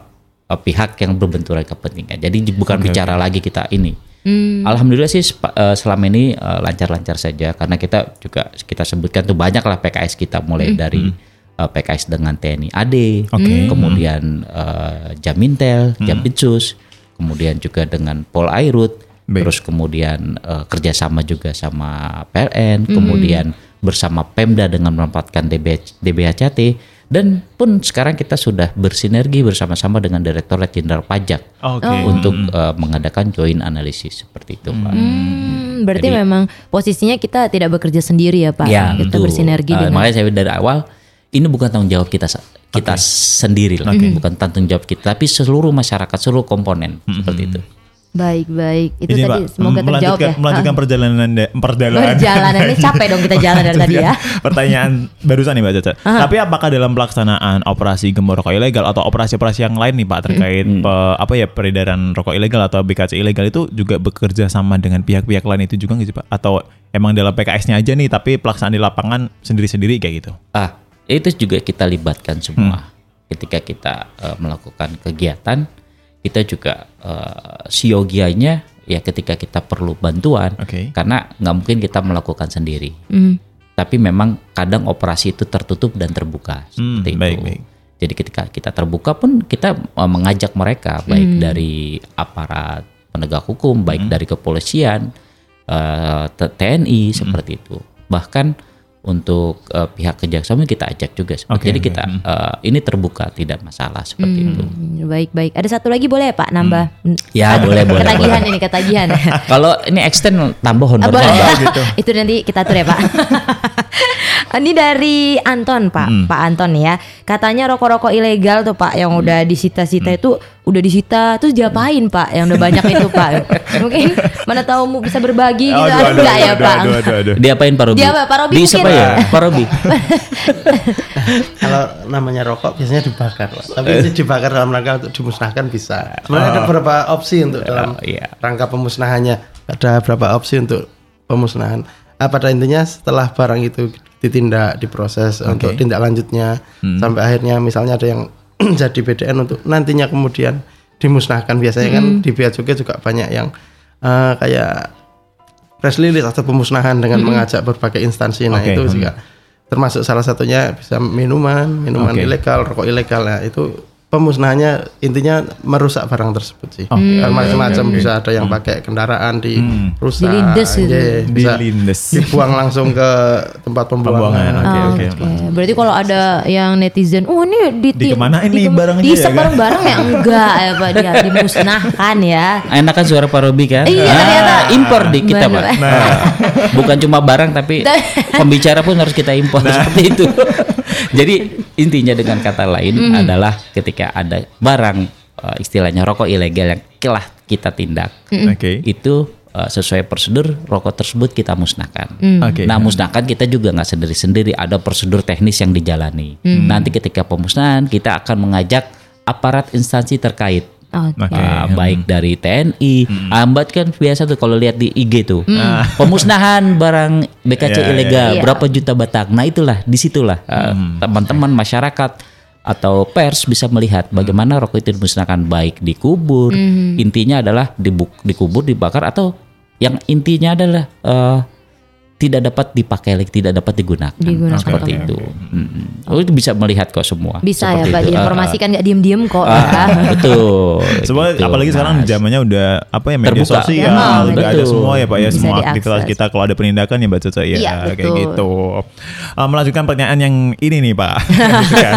pihak 0.53 0.97
yang 1.01 1.17
berbenturan 1.17 1.65
kepentingan. 1.65 2.22
Jadi 2.22 2.53
bukan 2.53 2.78
Oke, 2.78 2.93
bicara 2.93 3.17
lagi 3.17 3.41
kita 3.41 3.65
ini. 3.74 3.97
Hmm. 4.30 4.62
Alhamdulillah 4.62 5.10
sih 5.10 5.26
eh, 5.26 5.76
selama 5.76 6.06
ini 6.06 6.38
eh, 6.38 6.60
lancar-lancar 6.62 7.18
saja 7.18 7.58
karena 7.58 7.76
kita 7.82 8.14
juga 8.22 8.54
kita 8.54 8.86
sebutkan 8.86 9.26
tuh 9.26 9.34
banyak 9.34 9.66
lah 9.66 9.82
PKS 9.82 10.14
kita 10.14 10.46
mulai 10.46 10.78
dari 10.78 11.10
eh, 11.58 11.70
PKS 11.74 12.14
dengan 12.14 12.38
TNI 12.38 12.70
AD, 12.70 12.96
Oke. 13.34 13.66
kemudian 13.66 14.46
eh, 14.46 15.18
Jamintel, 15.18 15.98
Jampitsus, 15.98 16.78
kemudian 17.18 17.58
juga 17.58 17.90
dengan 17.90 18.22
Pol 18.24 18.48
Airut, 18.54 19.02
terus 19.26 19.58
kemudian 19.60 20.38
eh, 20.38 20.64
kerjasama 20.70 21.26
juga 21.26 21.50
sama 21.58 22.24
PLN, 22.30 22.86
Hmm. 22.86 22.96
kemudian 22.96 23.46
bersama 23.80 24.28
Pemda 24.28 24.68
dengan 24.68 24.92
memanfaatkan 24.92 25.48
DB, 25.48 25.80
DBHCT 26.04 26.76
dan 27.10 27.41
pun 27.57 27.82
sekarang 27.82 28.14
kita 28.14 28.38
sudah 28.38 28.70
bersinergi 28.78 29.41
bersama-sama 29.41 29.97
dengan 29.97 30.22
Direktorat 30.22 30.70
Jenderal 30.70 31.01
Pajak 31.01 31.41
Oke. 31.66 31.89
untuk 32.05 32.38
eh, 32.53 32.74
mengadakan 32.78 33.34
joint 33.34 33.66
analisis 33.66 34.24
seperti 34.24 34.62
itu, 34.62 34.70
Pak. 34.70 34.93
Hmm, 34.93 35.89
berarti 35.89 36.07
Jadi- 36.14 36.22
memang 36.22 36.45
posisinya 36.70 37.18
kita 37.18 37.49
tidak 37.49 37.74
bekerja 37.74 37.99
sendiri 38.05 38.45
ya, 38.45 38.53
Pak. 38.53 38.70
Ya, 38.70 38.93
kita 38.93 39.18
bersinergi 39.18 39.74
dengan 39.74 39.89
makanya 39.89 40.22
saya 40.22 40.30
dari 40.30 40.53
awal 40.53 40.86
ini 41.34 41.45
bukan 41.49 41.70
tanggung 41.74 41.89
jawab 41.89 42.10
kita 42.10 42.30
kita 42.70 42.93
sendiri 43.01 43.82
lah, 43.82 43.97
bukan 43.97 44.38
tanggung 44.38 44.70
jawab 44.70 44.86
kita, 44.86 45.18
tapi 45.18 45.26
seluruh 45.26 45.74
masyarakat, 45.74 46.18
seluruh 46.22 46.45
komponen 46.45 47.01
seperti 47.10 47.41
itu. 47.49 47.60
Baik 48.10 48.47
baik. 48.47 48.89
Itu 48.97 49.12
Ini, 49.12 49.22
tadi 49.22 49.30
Pak, 49.30 49.39
semoga 49.49 49.80
terjawab 49.80 49.86
melanjutkan, 49.86 50.26
ya. 50.26 50.34
melanjutkan 50.36 50.74
Ah. 50.74 50.80
perjalanan 50.80 51.30
perjalanan. 51.55 52.07
Perjalanan 52.12 52.62
ini 52.64 52.76
capek 52.76 53.05
dong 53.05 53.22
kita 53.22 53.36
jalan 53.38 53.62
dari 53.64 53.78
tadi 53.86 53.95
ya. 53.95 54.14
Pertanyaan 54.39 54.91
barusan 55.22 55.53
nih 55.53 55.62
Mbak 55.62 55.74
Caca. 55.76 55.91
Aha. 55.99 56.18
Tapi 56.20 56.36
apakah 56.38 56.68
dalam 56.70 56.91
pelaksanaan 56.91 57.60
operasi 57.64 58.10
gembor 58.10 58.36
rokok 58.36 58.51
ilegal 58.51 58.84
atau 58.84 59.03
operasi-operasi 59.03 59.60
yang 59.62 59.76
lain 59.76 59.93
nih 59.95 60.05
Pak 60.05 60.20
terkait 60.24 60.66
pe- 60.66 60.88
apa 61.16 61.34
ya 61.34 61.45
peredaran 61.45 62.12
rokok 62.12 62.34
ilegal 62.34 62.62
atau 62.62 62.82
BKC 62.82 63.14
ilegal 63.16 63.45
itu 63.45 63.70
juga 63.70 63.95
bekerja 63.95 64.47
sama 64.47 64.76
dengan 64.76 64.99
pihak-pihak 64.99 65.43
lain 65.43 65.64
itu 65.64 65.78
juga 65.78 65.93
nggak 65.93 66.07
sih 66.07 66.16
Pak? 66.16 66.26
Atau 66.30 66.66
emang 66.89 67.14
dalam 67.14 67.32
PKS-nya 67.32 67.76
aja 67.76 67.93
nih 67.93 68.07
tapi 68.07 68.36
pelaksanaan 68.36 68.74
di 68.74 68.82
lapangan 68.82 69.30
sendiri-sendiri 69.39 69.97
kayak 69.97 70.14
gitu? 70.20 70.32
Ah, 70.51 70.76
itu 71.05 71.30
juga 71.38 71.57
kita 71.57 71.86
libatkan 71.86 72.38
semua. 72.39 72.89
Ketika 73.26 73.62
kita 73.62 73.93
eh, 74.18 74.36
melakukan 74.36 74.97
kegiatan, 74.99 75.70
kita 76.20 76.43
juga 76.43 76.74
uh, 76.99 77.63
siogianya 77.67 78.61
ya 78.84 78.99
ketika 78.99 79.38
kita 79.38 79.61
perlu 79.61 79.93
bantuan, 79.95 80.57
karena 80.91 81.30
nggak 81.38 81.55
mungkin 81.55 81.78
kita 81.78 81.99
melakukan 82.01 82.49
sendiri. 82.49 82.91
Hmm. 83.07 83.38
Tapi 83.78 83.95
memang 83.95 84.51
kadang 84.51 84.89
operasi 84.89 85.32
itu 85.32 85.47
tertutup 85.47 85.95
dan 85.95 86.11
terbuka 86.11 86.67
Hmm, 86.76 86.99
seperti 86.99 87.15
baik, 87.15 87.38
itu. 87.38 87.45
baik. 87.47 87.61
Jadi 87.99 88.13
ketika 88.15 88.43
kita 88.47 88.70
terbuka 88.72 89.11
pun 89.13 89.43
kita 89.43 89.76
uh, 89.95 90.09
mengajak 90.09 90.51
mereka 90.55 90.99
baik 91.05 91.38
Hmm. 91.38 91.39
dari 91.39 91.74
aparat 92.15 92.84
penegak 93.09 93.45
hukum, 93.45 93.84
baik 93.84 94.07
Hmm. 94.07 94.11
dari 94.11 94.26
kepolisian, 94.26 95.11
uh, 95.67 96.26
T- 96.28 96.51
TNI 96.51 97.13
seperti 97.13 97.55
itu. 97.55 97.78
Bahkan 98.09 98.68
untuk 99.00 99.64
uh, 99.72 99.88
pihak 99.88 100.20
kejaksaan 100.20 100.60
kita 100.64 100.84
ajak 100.86 101.16
juga. 101.16 101.39
Oke, 101.47 101.72
Jadi 101.72 101.80
kita 101.80 102.04
uh, 102.20 102.54
ini 102.62 102.80
terbuka 102.80 103.32
tidak 103.32 103.64
masalah 103.64 104.04
seperti 104.04 104.39
itu. 104.45 104.60
Hmm, 104.60 105.08
Baik 105.08 105.32
baik. 105.32 105.52
Ada 105.54 105.80
satu 105.80 105.88
lagi 105.88 106.06
boleh 106.06 106.30
ya 106.30 106.36
Pak 106.36 106.50
nambah? 106.52 106.84
Ya 107.32 107.56
boleh 107.58 107.88
boleh. 107.88 108.04
Ketagihan 108.04 108.28
boleh. 108.38 108.50
ini 108.50 108.60
ketagihan. 108.60 109.08
Kalau 109.52 109.72
ini 109.86 110.00
extend 110.02 110.36
tambah 110.60 110.86
Ah, 110.86 110.93
honor 110.97 111.10
boleh. 111.10 111.56
gitu. 111.60 111.82
Itu 112.02 112.10
nanti 112.12 112.36
kita 112.43 112.62
atur 112.62 112.76
ya 112.76 112.86
Pak. 112.86 113.00
Ini 114.50 114.72
dari 114.74 115.38
Anton 115.38 115.88
Pak, 115.88 116.08
Hmm. 116.10 116.26
Pak 116.26 116.39
Anton 116.41 116.74
ya. 116.74 116.97
Katanya 117.22 117.70
rokok-rokok 117.70 118.10
ilegal 118.10 118.66
tuh 118.66 118.74
Pak 118.74 118.97
yang 118.97 119.14
udah 119.14 119.45
Hmm. 119.45 119.47
disita-sita 119.47 120.10
itu 120.10 120.36
udah 120.66 120.82
disita 120.82 121.22
terus 121.38 121.54
diapain 121.54 122.06
Pak 122.08 122.30
yang 122.32 122.45
udah 122.45 122.60
banyak 122.60 122.86
itu 122.88 123.08
Pak. 123.10 123.30
Mungkin 123.80 124.10
mana 124.45 124.62
tahu 124.62 125.02
bisa 125.02 125.18
berbagi 125.18 125.70
gitu 125.70 125.78
Aduh, 125.80 126.02
aduh, 126.04 126.18
enggak 126.20 126.36
ya 126.36 126.52
aduh, 126.52 126.58
Pak. 126.60 126.76
aduh, 126.76 126.93
aduh, 126.95 127.16
aduh. 127.16 127.36
Diapain 127.38 127.74
Pak 127.74 127.86
Robi? 127.86 127.97
Dia? 128.00 128.10
Pak 128.20 128.38
Robi 128.39 128.54
Di 128.54 128.62
mungkin? 128.62 128.74
Siapa 128.90 129.22
ya? 129.22 129.30
Pak 129.30 129.40
Robi. 129.40 129.64
Kalau 131.62 131.84
namanya 132.08 132.42
rokok 132.44 132.76
biasanya 132.76 133.06
dibakar, 133.06 133.48
Pak. 133.50 133.66
Tapi 133.72 133.88
Eh. 133.88 134.00
ini 134.02 134.10
dibakar 134.12 134.50
dalam 134.50 134.70
rangka 134.70 134.92
untuk 135.00 135.12
dimusnahkan 135.14 135.66
bisa. 135.68 136.18
Sebenarnya 136.24 136.50
ada 136.50 136.60
Oh. 136.60 136.64
beberapa 136.66 136.94
opsi 137.12 137.38
untuk 137.42 137.62
dalam 137.62 137.96
iya. 138.02 138.28
rangka 138.38 138.66
pemusnahannya. 138.68 139.36
Ada 139.70 140.02
beberapa 140.02 140.34
opsi 140.34 140.58
untuk 140.58 140.90
pemusnahan. 141.26 141.86
Ah, 142.18 142.28
pada 142.28 142.50
intinya 142.50 142.84
setelah 142.84 143.32
barang 143.32 143.62
itu 143.62 143.94
ditindak, 144.20 144.78
diproses 144.78 145.40
Oke. 145.40 145.48
untuk 145.50 145.72
tindak 145.76 146.02
lanjutnya 146.02 146.60
Hmm. 146.82 147.00
sampai 147.00 147.22
akhirnya 147.24 147.56
misalnya 147.60 147.96
ada 147.96 148.08
yang 148.08 148.28
jadi 148.82 149.00
BDN 149.00 149.38
untuk 149.40 149.64
nantinya 149.64 150.06
kemudian 150.06 150.60
dimusnahkan. 151.00 151.56
Biasanya 151.56 151.90
kan 151.94 152.06
Hmm. 152.06 152.20
di 152.20 152.30
bea 152.32 152.50
cukai 152.50 152.76
juga 152.76 153.00
banyak 153.00 153.30
yang 153.30 153.48
eh, 154.00 154.34
kayak 154.36 154.99
press 155.80 155.96
release 155.98 156.28
atau 156.28 156.44
pemusnahan 156.44 157.00
dengan 157.00 157.24
Hmm. 157.24 157.28
mengajak 157.34 157.64
berbagai 157.64 158.04
instansi. 158.04 158.48
Nah, 158.48 158.60
Oke. 158.60 158.76
itu 158.76 158.84
Hmm. 158.84 158.92
juga 158.92 159.12
termasuk 159.70 160.02
salah 160.04 160.22
satunya 160.22 160.76
bisa 160.76 161.00
minuman, 161.00 161.70
minuman 161.70 162.14
Oke. 162.14 162.26
ilegal, 162.26 162.68
rokok 162.68 162.86
ilegal. 162.86 163.22
Nah, 163.24 163.40
itu 163.42 163.74
pemusnahannya 164.10 164.72
intinya 164.99 165.36
merusak 165.62 166.01
barang 166.03 166.34
tersebut 166.34 166.70
sih. 166.72 166.86
Hmm. 166.89 167.30
macam-macam 167.30 167.86
Oke. 167.86 167.93
bisa 167.95 168.18
ada 168.18 168.32
yang 168.32 168.49
pakai 168.49 168.82
kendaraan 168.82 169.38
di 169.38 169.62
rusak, 169.95 170.26
Dilindes 170.26 170.70
gitu. 170.74 170.89
iya, 170.89 171.22
bisa 171.24 171.51
Dilindes. 171.55 171.99
dibuang 172.12 172.51
langsung 172.51 172.89
ke 172.89 173.10
tempat 173.62 173.86
pembuangan. 173.86 174.34
Pembuangan, 174.34 174.53
oke, 174.57 174.66
Oh, 174.66 174.89
oke. 174.89 175.05
oke. 175.14 175.26
Berarti 175.53 175.74
kalau 175.76 175.93
ada 175.93 176.22
yang 176.43 176.74
netizen, 176.76 177.24
oh 177.24 177.45
ini 177.45 177.70
di 177.78 177.89
Dikemanain 177.93 178.49
nih 178.49 178.66
dikem- 178.66 178.74
barangnya 178.76 179.03
diisap 179.03 179.22
ya 179.22 179.30
kan?" 179.30 179.38
bareng-bareng 179.38 179.84
ya 179.84 179.97
enggak 180.01 180.53
ya 180.57 180.72
Pak 180.74 180.89
dia 180.91 181.12
dimusnahkan 181.22 182.18
ya. 182.20 182.47
Enak 182.66 182.93
kan 182.95 183.05
suara 183.05 183.26
Pak 183.26 183.39
Robi 183.39 183.66
kan? 183.68 183.86
Iya, 183.86 184.03
Ah, 184.03 184.18
ternyata. 184.18 184.55
impor 184.74 185.01
di 185.07 185.20
kita. 185.22 185.45
Pak. 185.45 185.64
Nah, 185.78 186.14
bukan 186.74 186.97
cuma 186.97 187.22
barang 187.22 187.53
tapi 187.53 187.86
pembicara 188.41 188.82
pun 188.82 188.97
harus 188.97 189.14
kita 189.14 189.32
impor 189.32 189.62
seperti 189.62 190.01
itu. 190.10 190.26
Jadi 191.20 191.36
intinya 191.76 192.14
dengan 192.14 192.40
kata 192.40 192.66
lain 192.66 192.96
Mhm. 192.98 193.16
adalah 193.18 193.54
ketika 193.72 194.12
ada 194.12 194.44
barang 194.58 195.00
eh, 195.40 195.56
istilahnya 195.64 196.04
rokok 196.04 196.28
ilegal 196.28 196.76
yang 196.76 196.82
telah 197.00 197.24
kita 197.46 197.72
tindak, 197.72 198.12
Mhm. 198.28 198.48
Oke. 198.54 198.72
itu 198.84 199.16
eh, 199.50 199.66
sesuai 199.66 200.06
prosedur 200.06 200.54
rokok 200.68 200.94
tersebut 200.96 201.32
kita 201.32 201.58
musnahkan. 201.58 202.22
Hmm. 202.22 202.42
Oke. 202.44 202.70
Nah 202.70 202.78
musnahkan 202.78 203.24
kita 203.24 203.48
juga 203.48 203.74
nggak 203.74 203.88
sendiri-sendiri, 203.88 204.52
ada 204.54 204.78
prosedur 204.78 205.26
teknis 205.26 205.58
yang 205.58 205.72
dijalani. 205.72 206.38
Hmm. 206.44 206.70
Nanti 206.70 206.92
ketika 206.92 207.26
pemusnahan 207.26 207.88
kita 207.88 208.14
akan 208.20 208.46
mengajak 208.46 208.86
aparat 209.24 209.74
instansi 209.74 210.18
terkait. 210.18 210.70
Oke. 210.90 211.30
Uh, 211.30 211.70
Hmm. 211.70 211.78
baik 211.78 212.00
dari 212.04 212.34
TNI, 212.34 212.96
Ambat 213.30 213.70
kan 213.70 213.90
biasa 213.90 214.26
tuh 214.26 214.36
kalau 214.36 214.54
lihat 214.54 214.76
di 214.76 214.90
IG 214.90 215.24
tuh 215.24 215.42
Hmm. 215.44 215.86
pemusnahan 216.00 216.76
barang 216.76 217.14
BKC 217.42 217.78
Iya, 217.78 217.90
ilegal 217.90 218.32
iya. 218.36 218.42
berapa 218.42 218.66
juta 218.66 218.92
batang. 218.94 219.30
Nah 219.30 219.46
itulah 219.46 219.82
di 219.84 219.96
situlah 219.96 220.42
uh, 220.44 220.74
Hmm. 220.74 220.98
teman-teman 220.98 221.52
masyarakat 221.52 222.12
atau 222.60 223.06
pers 223.06 223.46
bisa 223.46 223.66
melihat 223.68 224.10
bagaimana 224.10 224.58
rokok 224.58 224.78
itu 224.80 224.92
dimusnahkan 224.92 225.46
baik 225.46 225.78
dikubur, 225.80 226.52
Hmm. 226.52 226.98
intinya 226.98 227.40
adalah 227.40 227.72
dibuk, 227.76 228.10
dikubur, 228.22 228.62
dibakar 228.62 229.02
atau 229.04 229.34
yang 229.78 229.96
intinya 230.06 230.54
adalah 230.54 230.84
uh, 231.02 231.40
tidak 232.20 232.43
dapat 232.43 232.76
dipakai 232.76 233.15
lagi, 233.15 233.32
tidak 233.32 233.55
dapat 233.55 233.74
digunakan, 233.74 234.11
Digunakan. 234.13 234.59
seperti 234.59 234.91
itu. 234.93 235.15
Hmm. 235.15 236.03
Oh 236.03 236.20
itu 236.20 236.30
bisa 236.30 236.51
melihat 236.51 236.91
kok 236.91 237.01
semua. 237.01 237.39
Bisa 237.39 237.72
ya 237.72 237.80
Seperti 237.80 237.89
Pak 237.89 238.01
itu. 238.01 238.07
Diinformasikan 238.11 238.67
nggak 238.70 238.84
diem-diem 238.84 239.22
kok 239.26 239.47
Ah, 239.47 239.55
ya. 239.55 239.84
betul. 240.11 240.84
Semua 241.01 241.32
gitu, 241.32 241.41
apalagi 241.41 241.72
sekarang 241.72 242.03
zamannya 242.03 242.39
udah 242.43 242.67
apa 242.86 243.07
ya 243.07 243.17
media 243.17 243.32
Terbuka. 243.39 243.55
sosial, 243.63 243.88
Ya, 243.88 244.28
udah 244.28 244.43
ada 244.43 244.51
betul. 244.53 244.67
semua 244.67 244.93
ya 244.93 245.05
Pak 245.07 245.15
ya 245.15 245.24
Bisa 245.24 245.32
semua 245.34 245.53
diakses. 245.55 245.70
aktivitas 245.72 246.01
kita 246.05 246.24
kalau 246.28 246.43
ada 246.43 246.53
penindakan 246.53 246.97
ya 246.97 247.07
Mbak 247.07 247.22
Caca 247.24 247.41
ya 247.41 247.55
Iya, 247.55 247.72
kayak 247.88 247.95
betul. 247.95 248.17
gitu. 248.20 248.51
Uh, 249.32 249.47
melanjutkan 249.47 249.84
pertanyaan 249.86 250.17
yang 250.20 250.36
ini 250.55 250.78
nih 250.82 250.93
Pak. 250.93 251.15
Gitu 251.61 251.76
kan. 251.78 251.95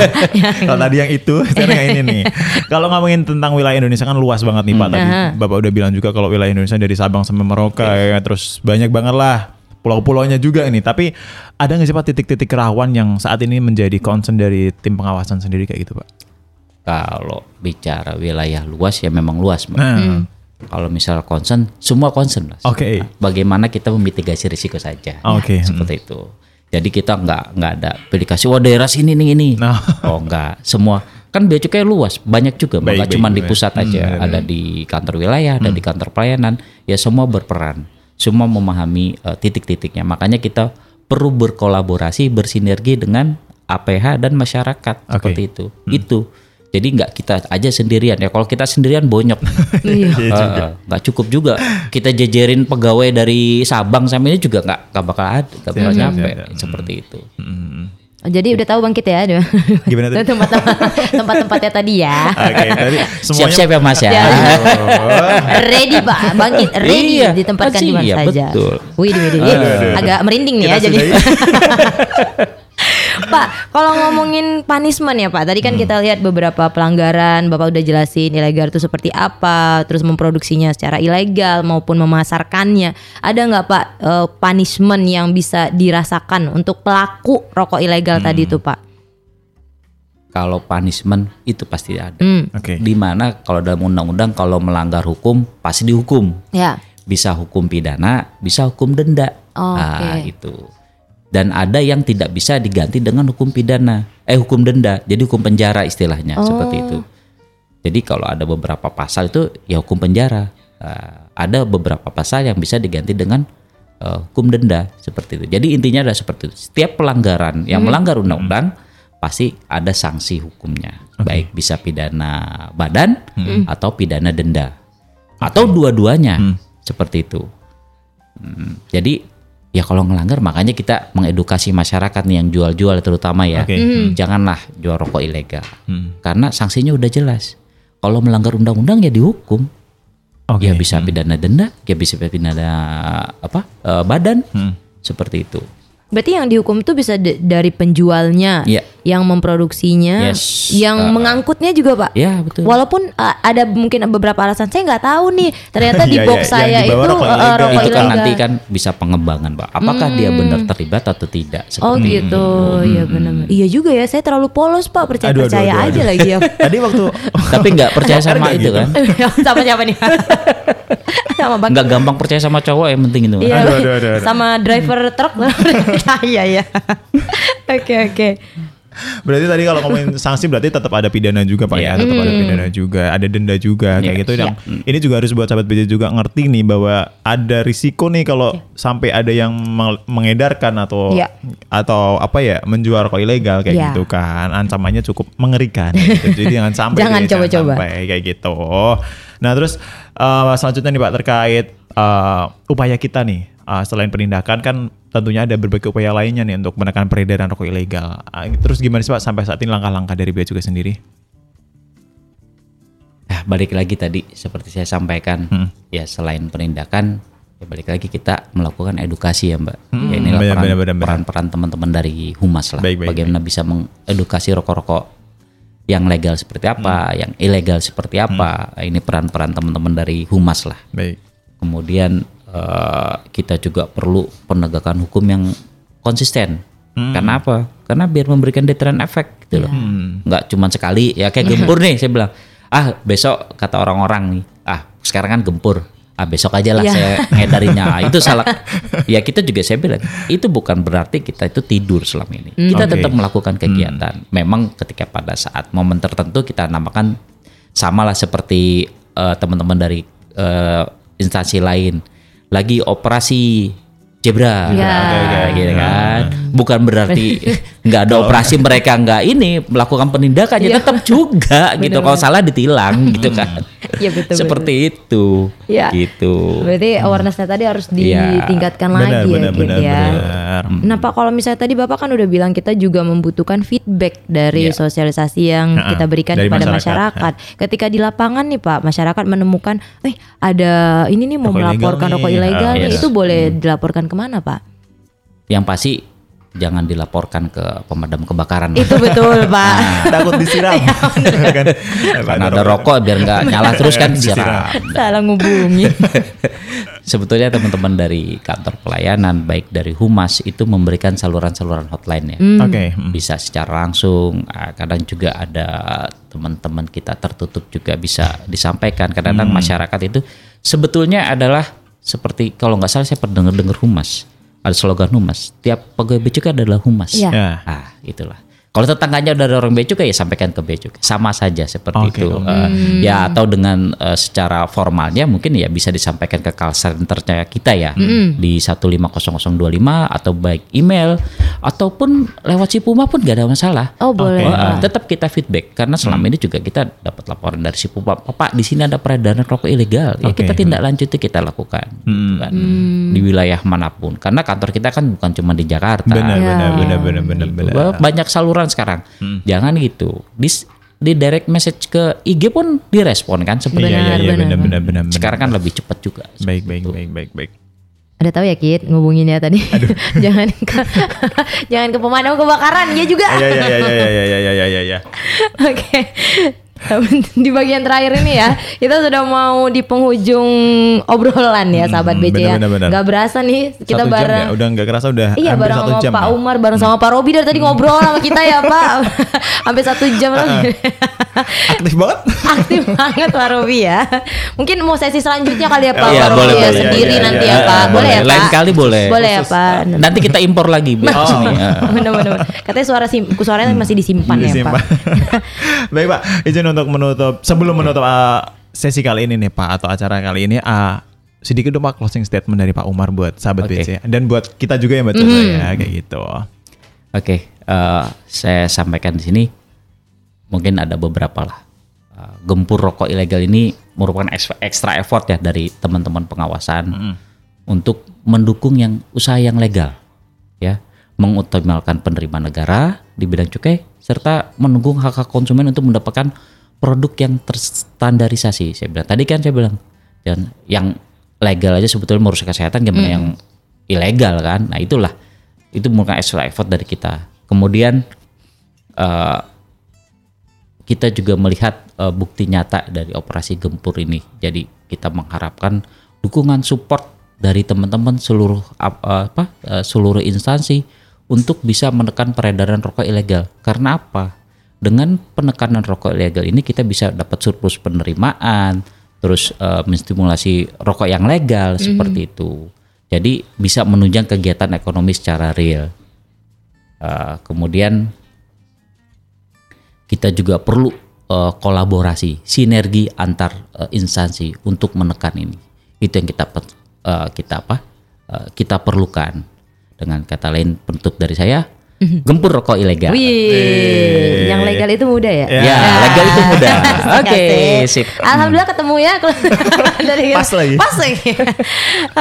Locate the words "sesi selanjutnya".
394.95-395.67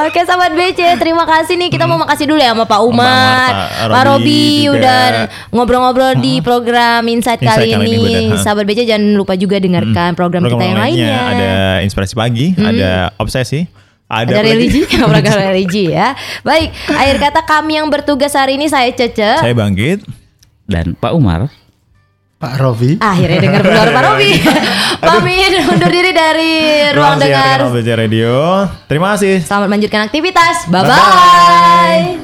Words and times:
Oke, 0.07 0.19
sahabat 0.25 0.51
BC, 0.53 0.79
terima 1.01 1.23
kasih 1.25 1.55
nih. 1.57 1.69
Kita 1.73 1.86
mau 1.89 1.99
makasih 2.01 2.25
dulu 2.29 2.39
ya 2.39 2.53
sama 2.53 2.65
Pak 2.67 2.82
Umar, 2.86 3.49
Pak 3.51 3.89
Pak 3.89 4.03
Robi 4.07 4.67
udah 4.69 5.27
ngobrol-ngobrol 5.53 6.17
di 6.19 6.39
program 6.43 7.05
Insight, 7.07 7.41
Insight 7.41 7.59
kali 7.61 7.69
kali 7.73 7.91
ini, 7.91 7.95
ini. 8.32 8.39
Sahabat 8.39 8.65
BC 8.67 8.86
jangan 8.88 9.17
lupa 9.17 9.34
juga 9.36 9.57
dengarkan 9.57 10.13
program, 10.13 10.45
kita 10.45 10.63
yang 10.63 10.79
lainnya. 10.79 11.17
Ada 11.32 11.51
inspirasi 11.86 12.13
pagi, 12.13 12.53
ada 12.57 13.13
obsesi, 13.17 13.65
ada, 14.12 14.32
Ada 14.36 14.43
religi, 14.43 14.84
program 14.99 15.39
religi 15.39 15.86
ya. 15.95 16.12
Baik, 16.43 16.76
akhir 16.91 17.16
kata 17.24 17.41
kami 17.47 17.80
yang 17.80 17.88
bertugas 17.88 18.36
hari 18.36 18.59
ini 18.59 18.68
saya 18.68 18.91
Cece. 18.91 19.39
Saya 19.39 19.55
bangkit 19.55 20.03
dan 20.68 20.99
Pak 20.99 21.16
Umar. 21.16 21.47
Pak 22.41 22.57
Robi. 22.57 22.97
Akhirnya 22.97 23.38
dengar 23.38 23.62
benar 23.62 23.88
Pak 23.93 24.03
Robi. 24.03 24.32
Pamit 25.05 25.53
undur 25.66 25.89
diri 25.93 26.12
dari 26.14 26.53
ruang 26.93 27.18
Ruang 27.18 27.74
dengar. 27.74 27.97
Radio. 28.01 28.66
Terima 28.89 29.14
kasih. 29.14 29.45
Selamat 29.45 29.70
melanjutkan 29.70 30.01
aktivitas. 30.09 30.66
Bye 30.70 30.84
bye. 30.86 32.22